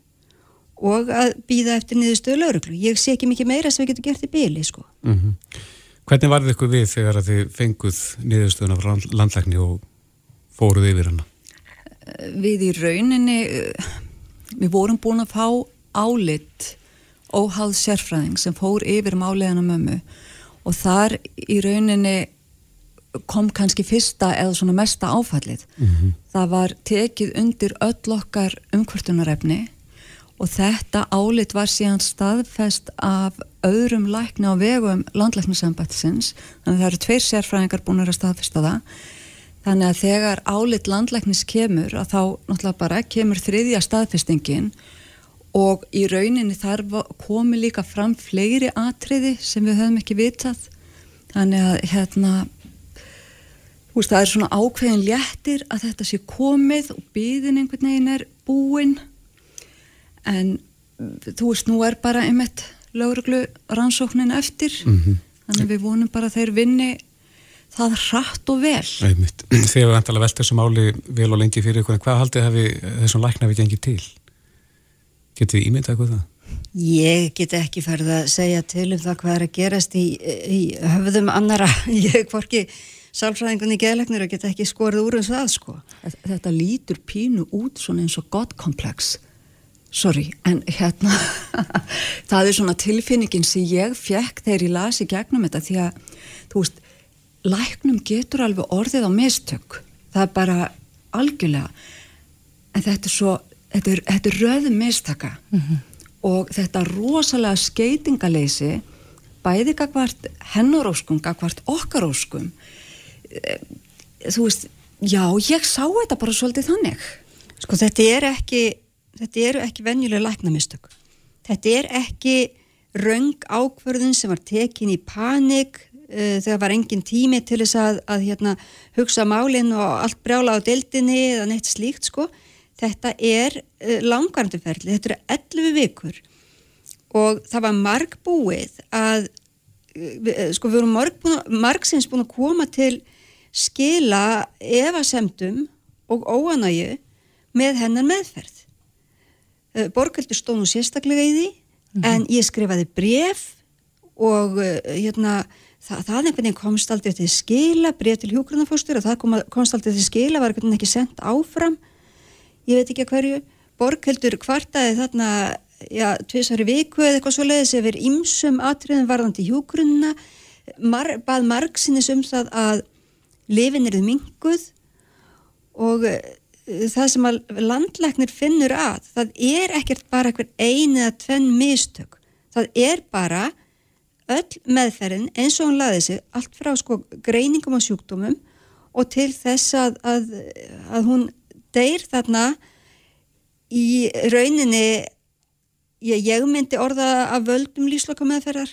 [0.81, 2.77] og að býða eftir niðurstöðu lauruglu.
[2.79, 4.87] Ég sé ekki mikið meira sem við getum gert í byli, sko.
[5.05, 5.67] Mm -hmm.
[6.09, 9.77] Hvernig var þið ykkur við þegar þið fenguð niðurstöðuna frá landlækni og
[10.57, 11.27] fóruð yfir hana?
[12.41, 13.39] Við í rauninni,
[14.57, 15.47] við vorum búin að fá
[15.95, 16.75] álitt
[17.31, 20.01] óháð sérfræðing sem fór yfir máliðan á mömmu
[20.67, 22.17] og þar í rauninni
[23.31, 25.65] kom kannski fyrsta eða svona mesta áfallið.
[25.79, 26.13] Mm -hmm.
[26.33, 29.69] Það var tekið undir öll okkar umkvörtunarefni
[30.39, 36.35] og þetta álit var síðan staðfest af öðrum lækni á vegum landlæknisambættisins,
[36.65, 38.95] þannig að það eru tveir sérfræðingar búin að staðfesta það.
[39.61, 44.71] Þannig að þegar álit landlæknis kemur að þá náttúrulega bara kemur þriðja staðfestingin
[45.57, 46.85] og í rauninni þar
[47.21, 50.63] komi líka fram fleiri atriði sem við höfum ekki vitað.
[51.35, 52.33] Þannig að hérna
[53.95, 58.27] veist, það er svona ákveðin léttir að þetta sé komið og byðin einhvern veginn er
[58.49, 58.97] búin
[60.29, 60.59] en
[61.25, 62.65] þú veist, nú er bara einmitt
[62.97, 65.21] lauruglu rannsóknin eftir mm -hmm.
[65.47, 66.91] þannig við vonum bara að þeir vinni
[67.71, 69.45] það hratt og vel einmitt.
[69.51, 72.67] Við ætlaði að velta þessu máli vel og lengi fyrir ykkur, hvað haldið hafi
[73.03, 74.03] þessum lækna við gengið til?
[75.39, 76.27] Getur við ímyndað eitthvað það?
[76.75, 80.07] Ég get ekki farið að segja til um það hvað er að gerast í,
[80.47, 81.69] í höfðum annara,
[82.11, 82.67] ég hvorki
[83.15, 85.75] sálfræðingunni geðlegnir og geta ekki skorið úr eins og það sko.
[86.27, 89.17] Þetta lítur pínu út svona eins og godkomplex
[89.91, 91.15] sorry, en hérna
[92.31, 96.01] það er svona tilfinningin sem ég fekk þegar ég lasi gegnum þetta því að,
[96.53, 96.83] þú veist
[97.51, 99.81] læknum getur alveg orðið á mistök
[100.15, 100.59] það er bara
[101.17, 101.71] algjörlega
[102.77, 103.37] en þetta er svo
[103.73, 105.81] þetta er, þetta er röðum mistaka mm -hmm.
[106.23, 108.81] og þetta rosalega skeitingaleysi
[109.43, 112.53] bæði gagvart hennaróskum, gagvart okkaróskum
[113.31, 113.63] Eh,
[114.27, 114.67] þú veist,
[115.01, 117.05] já, ég sá þetta bara svolítið þannig.
[117.63, 118.63] Sko þetta er ekki,
[119.19, 120.91] þetta eru ekki venjulega læknamistök.
[121.47, 122.35] Þetta er ekki
[123.01, 125.81] raung ákverðin sem var tekin í panik
[126.11, 128.55] uh, þegar var engin tími til þess að, að hérna,
[128.99, 132.29] hugsa málinn og allt brjála á deildinni eða neitt slíkt sko.
[132.81, 136.21] Þetta er uh, langarnduferli, þetta eru 11 vikur
[137.19, 139.27] og það var marg búið að,
[139.99, 143.01] uh, sko við vorum marg, marg sinns búin að koma til
[143.51, 145.65] skila evasemdum
[146.11, 146.99] og óanægu
[147.59, 148.60] með hennar meðferð.
[149.71, 152.07] Eh, Borgaldur stóð nú sérstaklega í því mm -hmm.
[152.11, 153.55] en ég skrifaði bref
[154.17, 155.47] og eh, hérna,
[155.79, 159.75] það, það einhvern veginn komst aldrei til skila, bref til hjógrunarfóstur og það kom, komst
[159.75, 161.79] aldrei til skila, var ekki sendt áfram,
[162.67, 163.43] ég veit ekki að hverju.
[163.79, 165.57] Borgaldur kvartaði þarna,
[165.91, 170.15] já, tviðsari viku eða eitthvað svo leiðis yfir ymsum atriðum varðandi hjógrunna,
[170.79, 172.83] Mar, bað margsinnis um það að
[173.49, 174.73] lifin eruð minguð
[175.75, 176.19] og uh,
[176.93, 182.19] það sem að landlæknir finnur að, það er ekkert bara einhver eini eða tvenn mistök.
[182.55, 183.49] Það er bara
[184.31, 188.37] öll meðferðin eins og hann laði sig allt frá sko greiningum á sjúkdómum
[188.91, 190.29] og til þess að, að,
[190.91, 191.25] að hún
[191.75, 192.45] deyr þarna
[193.71, 194.85] í rauninni
[196.03, 198.73] ég, ég myndi orða að völdum lífsloka meðferðar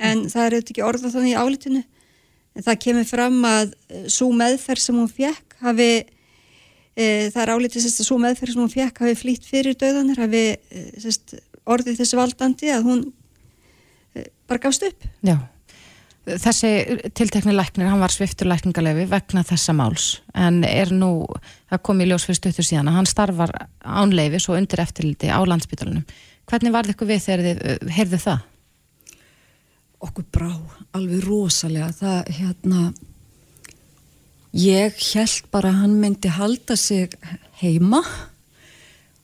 [0.00, 1.82] en það er auðvitað ekki orða þannig í álitinu.
[2.56, 5.90] En það kemur fram að eh, svo meðferð sem hún fekk hafi
[6.96, 10.84] það er álítið að svo meðferð sem hún fekk hafi flýtt fyrir döðanir hafi e,
[11.02, 11.36] sest,
[11.70, 13.06] orðið þessi valdandi að hún
[14.16, 15.06] e, bara gafst upp.
[15.26, 15.36] Já,
[16.26, 16.72] þessi
[17.16, 20.10] tiltekni læknir, hann var sviftur lækningalefi vegna þessa máls.
[20.34, 21.26] En er nú,
[21.70, 25.38] það kom í ljós fyrir stöttur síðan að hann starfar ánleifis og undir eftirliti á
[25.46, 26.06] landsbytalunum
[26.50, 28.46] hvernig var þetta við þegar þið heyrðu það?
[30.00, 30.50] okkur brá
[30.96, 31.90] alveg rosalega.
[31.92, 32.84] Það hérna
[34.56, 37.14] Ég held bara að hann myndi halda sig
[37.60, 38.00] heima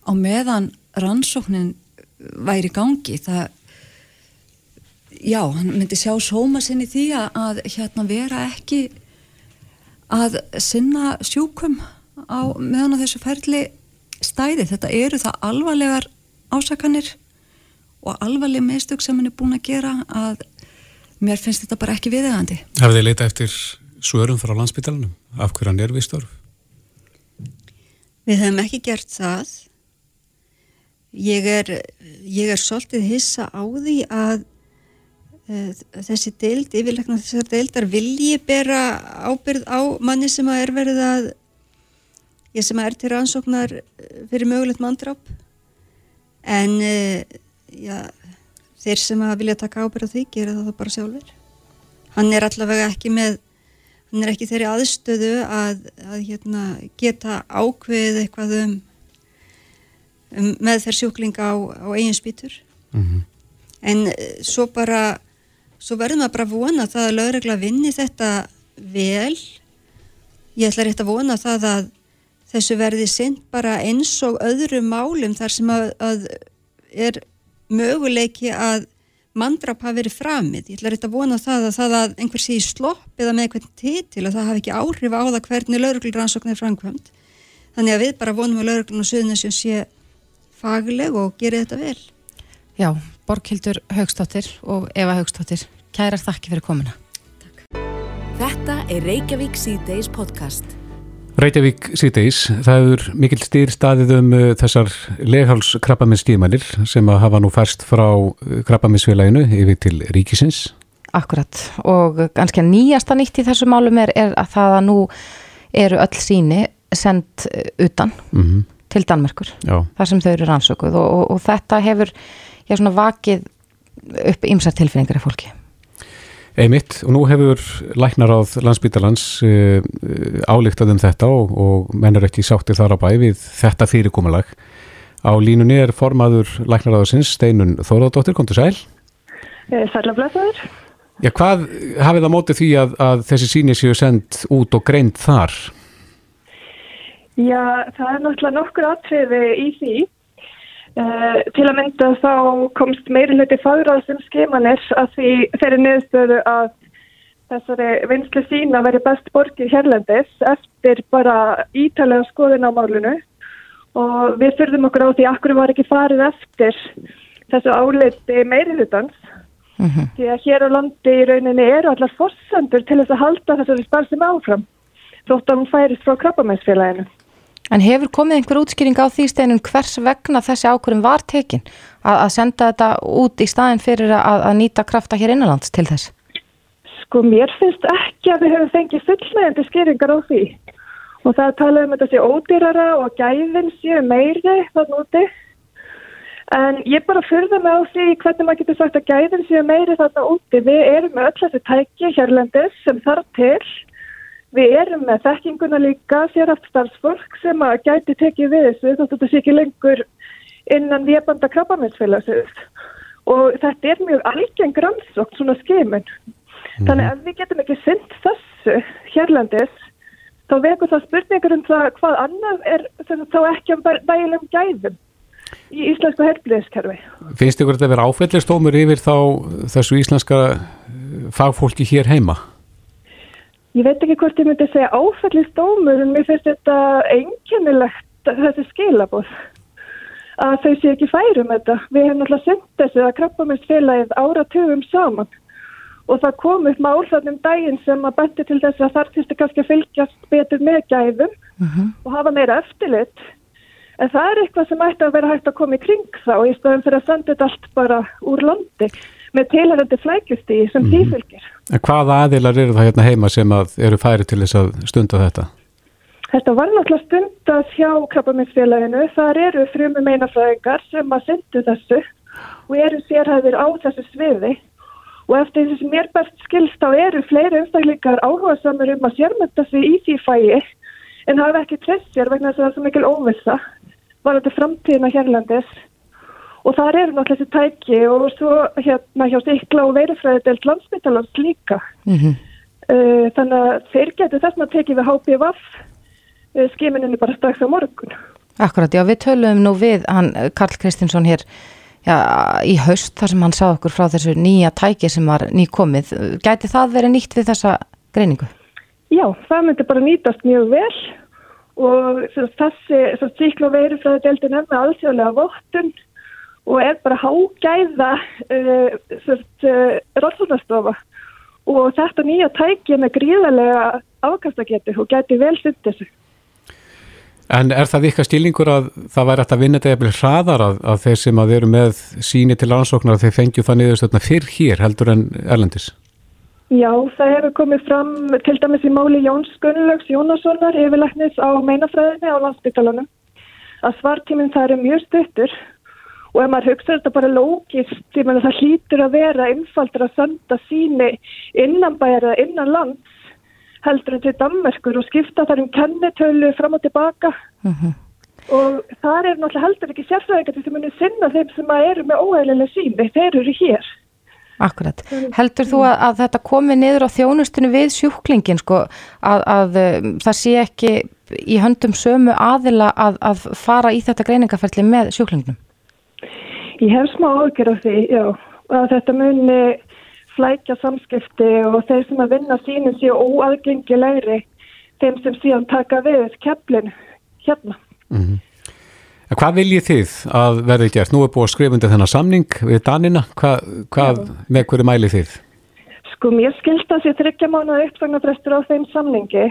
[0.07, 1.75] á meðan rannsóknin
[2.19, 3.19] væri gangi.
[3.19, 3.49] Það,
[5.19, 8.87] já, hann myndi sjá sóma sinni því að, hérna vera ekki
[10.15, 11.81] að sinna sjúkum
[12.31, 13.65] á meðan á þessu ferli
[14.23, 14.69] stæði.
[14.71, 16.07] Þetta eru það alvarlegar
[16.55, 17.17] ásakanir
[18.07, 20.47] og alvarleg meðstök sem hann er búin að gera að
[21.19, 22.61] mér finnst þetta bara ekki viðegandi.
[22.79, 23.59] Hafið þið leita eftir
[24.07, 26.35] svörum frá landsbytalanum af hverja hann er við störf?
[28.27, 29.55] Við hefum ekki gert það.
[31.17, 31.71] Ég er,
[32.27, 38.83] ég er svolítið hissa á því að uh, þessi deild, yfirleikna þessar deildar vilji bera
[39.31, 41.31] ábyrð á manni sem að er verið að
[42.57, 43.75] ég sem að er til rannsóknar
[44.33, 45.33] fyrir mögulegt manndráp
[46.43, 47.39] en uh,
[47.71, 48.05] já,
[48.83, 51.35] þeir sem að vilja taka ábyrð á því gera það bara sjálfur.
[52.19, 53.39] Hann er allavega ekki með
[54.11, 56.65] hann er ekki þeirri aðstöðu að, að hérna,
[57.01, 58.75] geta ákveðið eitthvað um,
[60.37, 62.55] um meðferð sjúklinga á, á eigin spýtur
[62.93, 63.23] mm -hmm.
[63.83, 65.19] en eh, svo bara
[65.79, 69.37] svo verður maður bara vona það að lögregla vinni þetta vel
[70.57, 71.89] ég ætla rétt að vona það að
[72.53, 76.27] þessu verði sinn bara eins og öðru málum þar sem að, að
[76.93, 77.21] er
[77.69, 78.87] möguleiki að
[79.39, 80.71] mandrap hafi verið framið.
[80.73, 83.47] Ég ætla rétt að vona það að það að einhver sé í slopp eða með
[83.47, 87.11] einhvern titil að það hafi ekki áhrif á það hvernig laurugluransókn er framkvæmt.
[87.77, 89.83] Þannig að við bara vonum að lauruglun og Suðunisjón sé
[90.57, 91.99] fagleg og gerir þetta vel.
[92.77, 92.89] Já,
[93.29, 95.67] Borghildur Haugstóttir og Eva Haugstóttir,
[95.97, 96.97] kærar þakki fyrir komuna.
[97.43, 97.63] Takk.
[98.41, 100.86] Þetta er Reykjavík C-Days podcast.
[101.37, 104.89] Reykjavík síðdeis, það er mikil stýr staðið um uh, þessar
[105.21, 108.31] legháls krabbaminstímanir sem að hafa nú færst frá uh,
[108.65, 110.63] krabbaminsfélaginu yfir til ríkisins.
[111.17, 114.97] Akkurat og ganski nýjasta nýtt í þessu málum er, er að það að nú
[115.85, 116.63] eru öll síni
[116.97, 118.65] sendt uh, utan mm -hmm.
[118.89, 119.85] til Danmerkur, Já.
[119.99, 122.13] þar sem þau eru rannsökuð og, og, og þetta hefur
[122.65, 123.45] já, svona vakið
[124.25, 125.53] upp ymsar tilfinningar af fólki.
[126.57, 127.61] Einmitt og nú hefur
[128.01, 132.81] læknar áð landsbítalans uh, eh, eh, álíktað um þetta og, og menn er ekki sáttið
[132.81, 134.49] þar á bæ við þetta fyrirkomulag.
[135.21, 138.73] Á línunni er formaður læknar áðsins Steinun Þóraðdóttir, kom til sæl.
[139.69, 140.65] Eh, Sælaflæsaður.
[141.25, 141.67] Já, hvað
[142.07, 145.53] hafið það mótið því að, að þessi síni séu sendt út og greint þar?
[147.37, 147.61] Já,
[147.99, 149.97] það er náttúrulega nokkur atriði í því
[150.97, 152.33] Uh, til að mynda þá
[152.79, 156.71] komst meiri hluti fagrað sem skemanir að því þeirri niðurstöðu að
[157.53, 163.13] þessari vinslu sína veri best borgið hérlendis eftir bara ítalega skoðin á málunu
[163.97, 166.81] og við fyrðum okkur á því að okkur var ekki farið eftir
[167.53, 169.15] þessu áliti meiri hlutans
[169.77, 170.09] mm -hmm.
[170.17, 173.85] því að hér á landi í rauninni eru allar fórsendur til þess að halda þessari
[173.85, 174.67] sparsum áfram
[175.29, 177.07] þótt að hún færist frá krabbamænsfélaginu.
[177.75, 181.65] En hefur komið einhver útskýring á því steinum hvers vegna þessi ákvörum var tekin
[182.07, 182.91] að, að senda þetta
[183.23, 186.13] út í staðin fyrir að, að nýta krafta hér innanlands til þess?
[187.03, 190.45] Sko mér finnst ekki að við hefum fengið fullmegandi skýringar á því
[191.27, 195.25] og það tala um þetta sé ódýrara og gæðin sé meiri þann úti
[196.55, 199.97] en ég bara fyrða mig á því hvernig maður getur sagt að gæðin sé meiri
[199.99, 200.63] þann úti.
[200.63, 203.59] Við erum öll þessi tæki hérlendis sem þarf til
[204.57, 209.13] Við erum með þekkinguna líka sérhaft starfsfólk sem að gæti tekið við þessu þótt að
[209.15, 210.03] þetta sé ekki lengur
[210.77, 212.63] innan viðbanda krabbaminsfélagsins
[213.31, 216.07] og þetta er mjög algeng rannsókt svona skeimun.
[216.07, 216.87] Mm.
[216.89, 218.79] Þannig að við getum ekki synd þessu
[219.13, 219.83] hérlandis
[220.51, 224.99] þá vekur það spurningur um það hvað annað er þá ekki um bæjulegum gæðum
[225.71, 226.99] í íslensku helbliðiskerfi.
[227.39, 229.17] Finnst ykkur þetta að vera áfellistómur yfir þá
[229.77, 230.43] þessu íslenska
[231.35, 232.39] fagfólki hér heima?
[233.77, 236.77] Ég veit ekki hvort ég myndi segja áfællist dómur en mér finnst þetta
[237.13, 239.29] einkennilegt þessi skilabóð
[240.41, 241.77] að þau sé ekki færum þetta.
[241.93, 245.29] Við hefum náttúrulega sendt þessu að krabbaminsfélagið áratugum saman
[246.07, 249.39] og það kom upp mál þannum daginn sem að bendi til þess að þar týrstu
[249.41, 251.89] kannski að fylgjast betur með gæðum uh -huh.
[252.05, 253.27] og hafa meira eftirlit.
[253.99, 256.57] En það er eitthvað sem ætti að vera hægt að koma í kring þá í
[256.57, 258.89] stöðum fyrir að senda þetta allt bara úr landi
[259.35, 260.91] með tilhærandi flækjustíði sem mm.
[260.93, 261.47] því fylgir.
[261.87, 265.49] Hvaða aðilar eru það hérna heima sem eru færi til þess að stunda þetta?
[266.27, 269.03] Þetta var náttúrulega stundast hjá krabbaminsfélaginu.
[269.15, 272.01] Þar eru frumi meinafræðingar sem að syndu þessu
[272.69, 274.57] og eru sérhæðir á þessu sviði
[275.27, 279.65] og eftir þessi mér best skilst þá eru fleiri einstaklingar áhuga samur um að sérmynda
[279.71, 280.61] sig í því fæi
[281.27, 283.57] en hafa ekki treyst sér vegna þess að það er svo mikil óvisa
[284.27, 285.73] var þetta framtíðina hérlandis
[286.67, 288.53] og þar eru náttúrulega þessi tæki og svo
[288.83, 291.81] hérna hjá Sikla og veirufræðidelt landsbyttalans líka.
[292.07, 292.35] Mm -hmm.
[292.87, 295.63] Uh, þannig að þeir getur þess að tekið við HPVF
[296.55, 298.13] uh, skimininu bara strax á morgun.
[298.63, 301.43] Akkurat, já, við töluðum nú við hann Karl Kristinsson hér
[302.07, 302.17] já,
[302.63, 306.39] í haust þar sem hann sá okkur frá þessu nýja tæki sem var nýkomið.
[306.47, 307.79] Gæti það verið nýtt við þessa
[308.15, 308.47] greiningu?
[309.11, 310.97] Já, það myndi bara nýtast mjög vel
[311.77, 315.93] og þessi veru frá deildin er með alþjóðlega vottun
[316.67, 318.13] og er bara hágæða
[318.51, 318.97] uh,
[319.31, 320.95] uh, ráðsvöldnastofa
[321.67, 323.83] og þetta nýja tæki með gríðarlega
[324.27, 326.07] afkastagetu og gæti vel synd þessu.
[327.57, 331.05] En er það ykkar stílingur að það væri að vinna þetta eða hraðar að, að
[331.05, 334.83] þeir sem að veru með síni til ansóknar að þeir fengju það niðurstöðna fyrr hér
[334.83, 335.93] heldur en erlendis?
[336.75, 338.11] Já, það hefur komið fram
[338.43, 343.07] til dæmis í máli Jóns Gunnlaugs Jónassonar yfirleiknis á meinafræðinni á landsbytalanum
[343.87, 345.55] að svartíminn það eru mjög stuttur
[346.37, 350.17] og ef maður hugsa þetta bara lógist, ég menna það hlýtur að vera einfaldur að
[350.21, 351.13] senda síni
[351.57, 353.23] innanbæra innan lands
[353.87, 357.93] heldur en til Danmarkur og skipta þar um kennitölu fram og tilbaka uh -huh.
[358.59, 362.73] og það er náttúrulega heldur ekki sérfræðingar sem munir sinna þeim sem eru með óæðilega
[362.75, 363.85] síni, þeir eru hér.
[364.59, 365.03] Akkurat.
[365.37, 368.87] Heldur þú að, að þetta komi niður á þjónustunni við sjúklingin sko
[369.21, 370.93] að, að um, það sé ekki
[371.47, 375.57] í höndum sömu aðila að, að fara í þetta greiningaferli með sjúklingnum?
[376.81, 378.25] Ég hef smá ágjör af því, já,
[378.77, 379.61] að þetta muni
[380.37, 384.43] flækja samskipti og þeir sem að vinna sínum séu óaðgengilegri
[385.01, 386.93] þeim sem síðan taka við keflin
[387.47, 387.79] hérna.
[388.11, 388.43] Mm -hmm.
[389.27, 391.13] Hvað viljið þið að verði gert?
[391.13, 393.25] Nú er búið undir þennan samning við Danina.
[393.35, 393.59] Hva,
[393.91, 395.33] hvað, með hverju mælið þið?
[396.13, 399.49] Sko mér skilst að sér þryggja mánuða uppfagnarbrestur á þeim samningi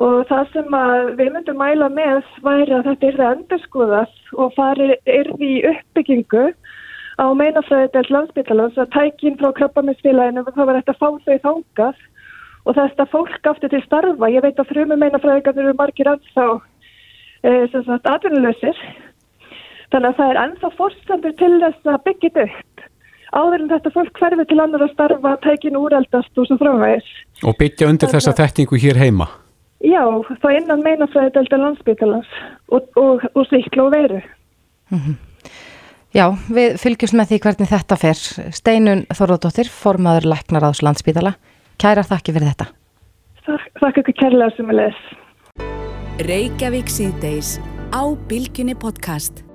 [0.00, 0.76] og það sem
[1.18, 5.64] við myndum mæla með væri að þetta er það endurskoðast og farið er við í
[5.72, 6.46] uppbyggingu
[7.20, 12.06] á meinafræðidelt landsbyttalans að tækinn frá krabbaminsfélaginu það var þetta fá þau þángað
[12.68, 14.28] og þetta fólk aftur til starfa.
[14.28, 16.10] Ég veit að frumi meinafræðingar eru margir
[17.40, 17.64] Eh,
[18.04, 18.76] atvinnuleysir
[19.90, 22.82] þannig að það er ennþá fórstandur til þess að byggja þetta upp.
[23.30, 27.08] Áður en þetta fólk hverfi til annar að starfa tækinu úreldast og svo framvægis
[27.46, 29.30] og byggja undir þessa þekkingu hér heima
[29.84, 30.04] já,
[30.42, 32.30] þá innan meinafræði delta landsbytalans
[32.68, 34.20] og, og, og síkla og veru
[34.90, 35.18] mm -hmm.
[36.10, 38.18] Já, við fylgjum með því hvernig þetta fer.
[38.50, 41.36] Steinun Þorðardóttir formaður Læknar ás landsbytala
[41.78, 42.66] kæra þakki fyrir þetta.
[43.80, 44.98] Þakk ykkur kærlega sem að les.
[46.26, 47.60] Reykjavík síðdeis
[47.94, 49.49] á Bilginni podcast.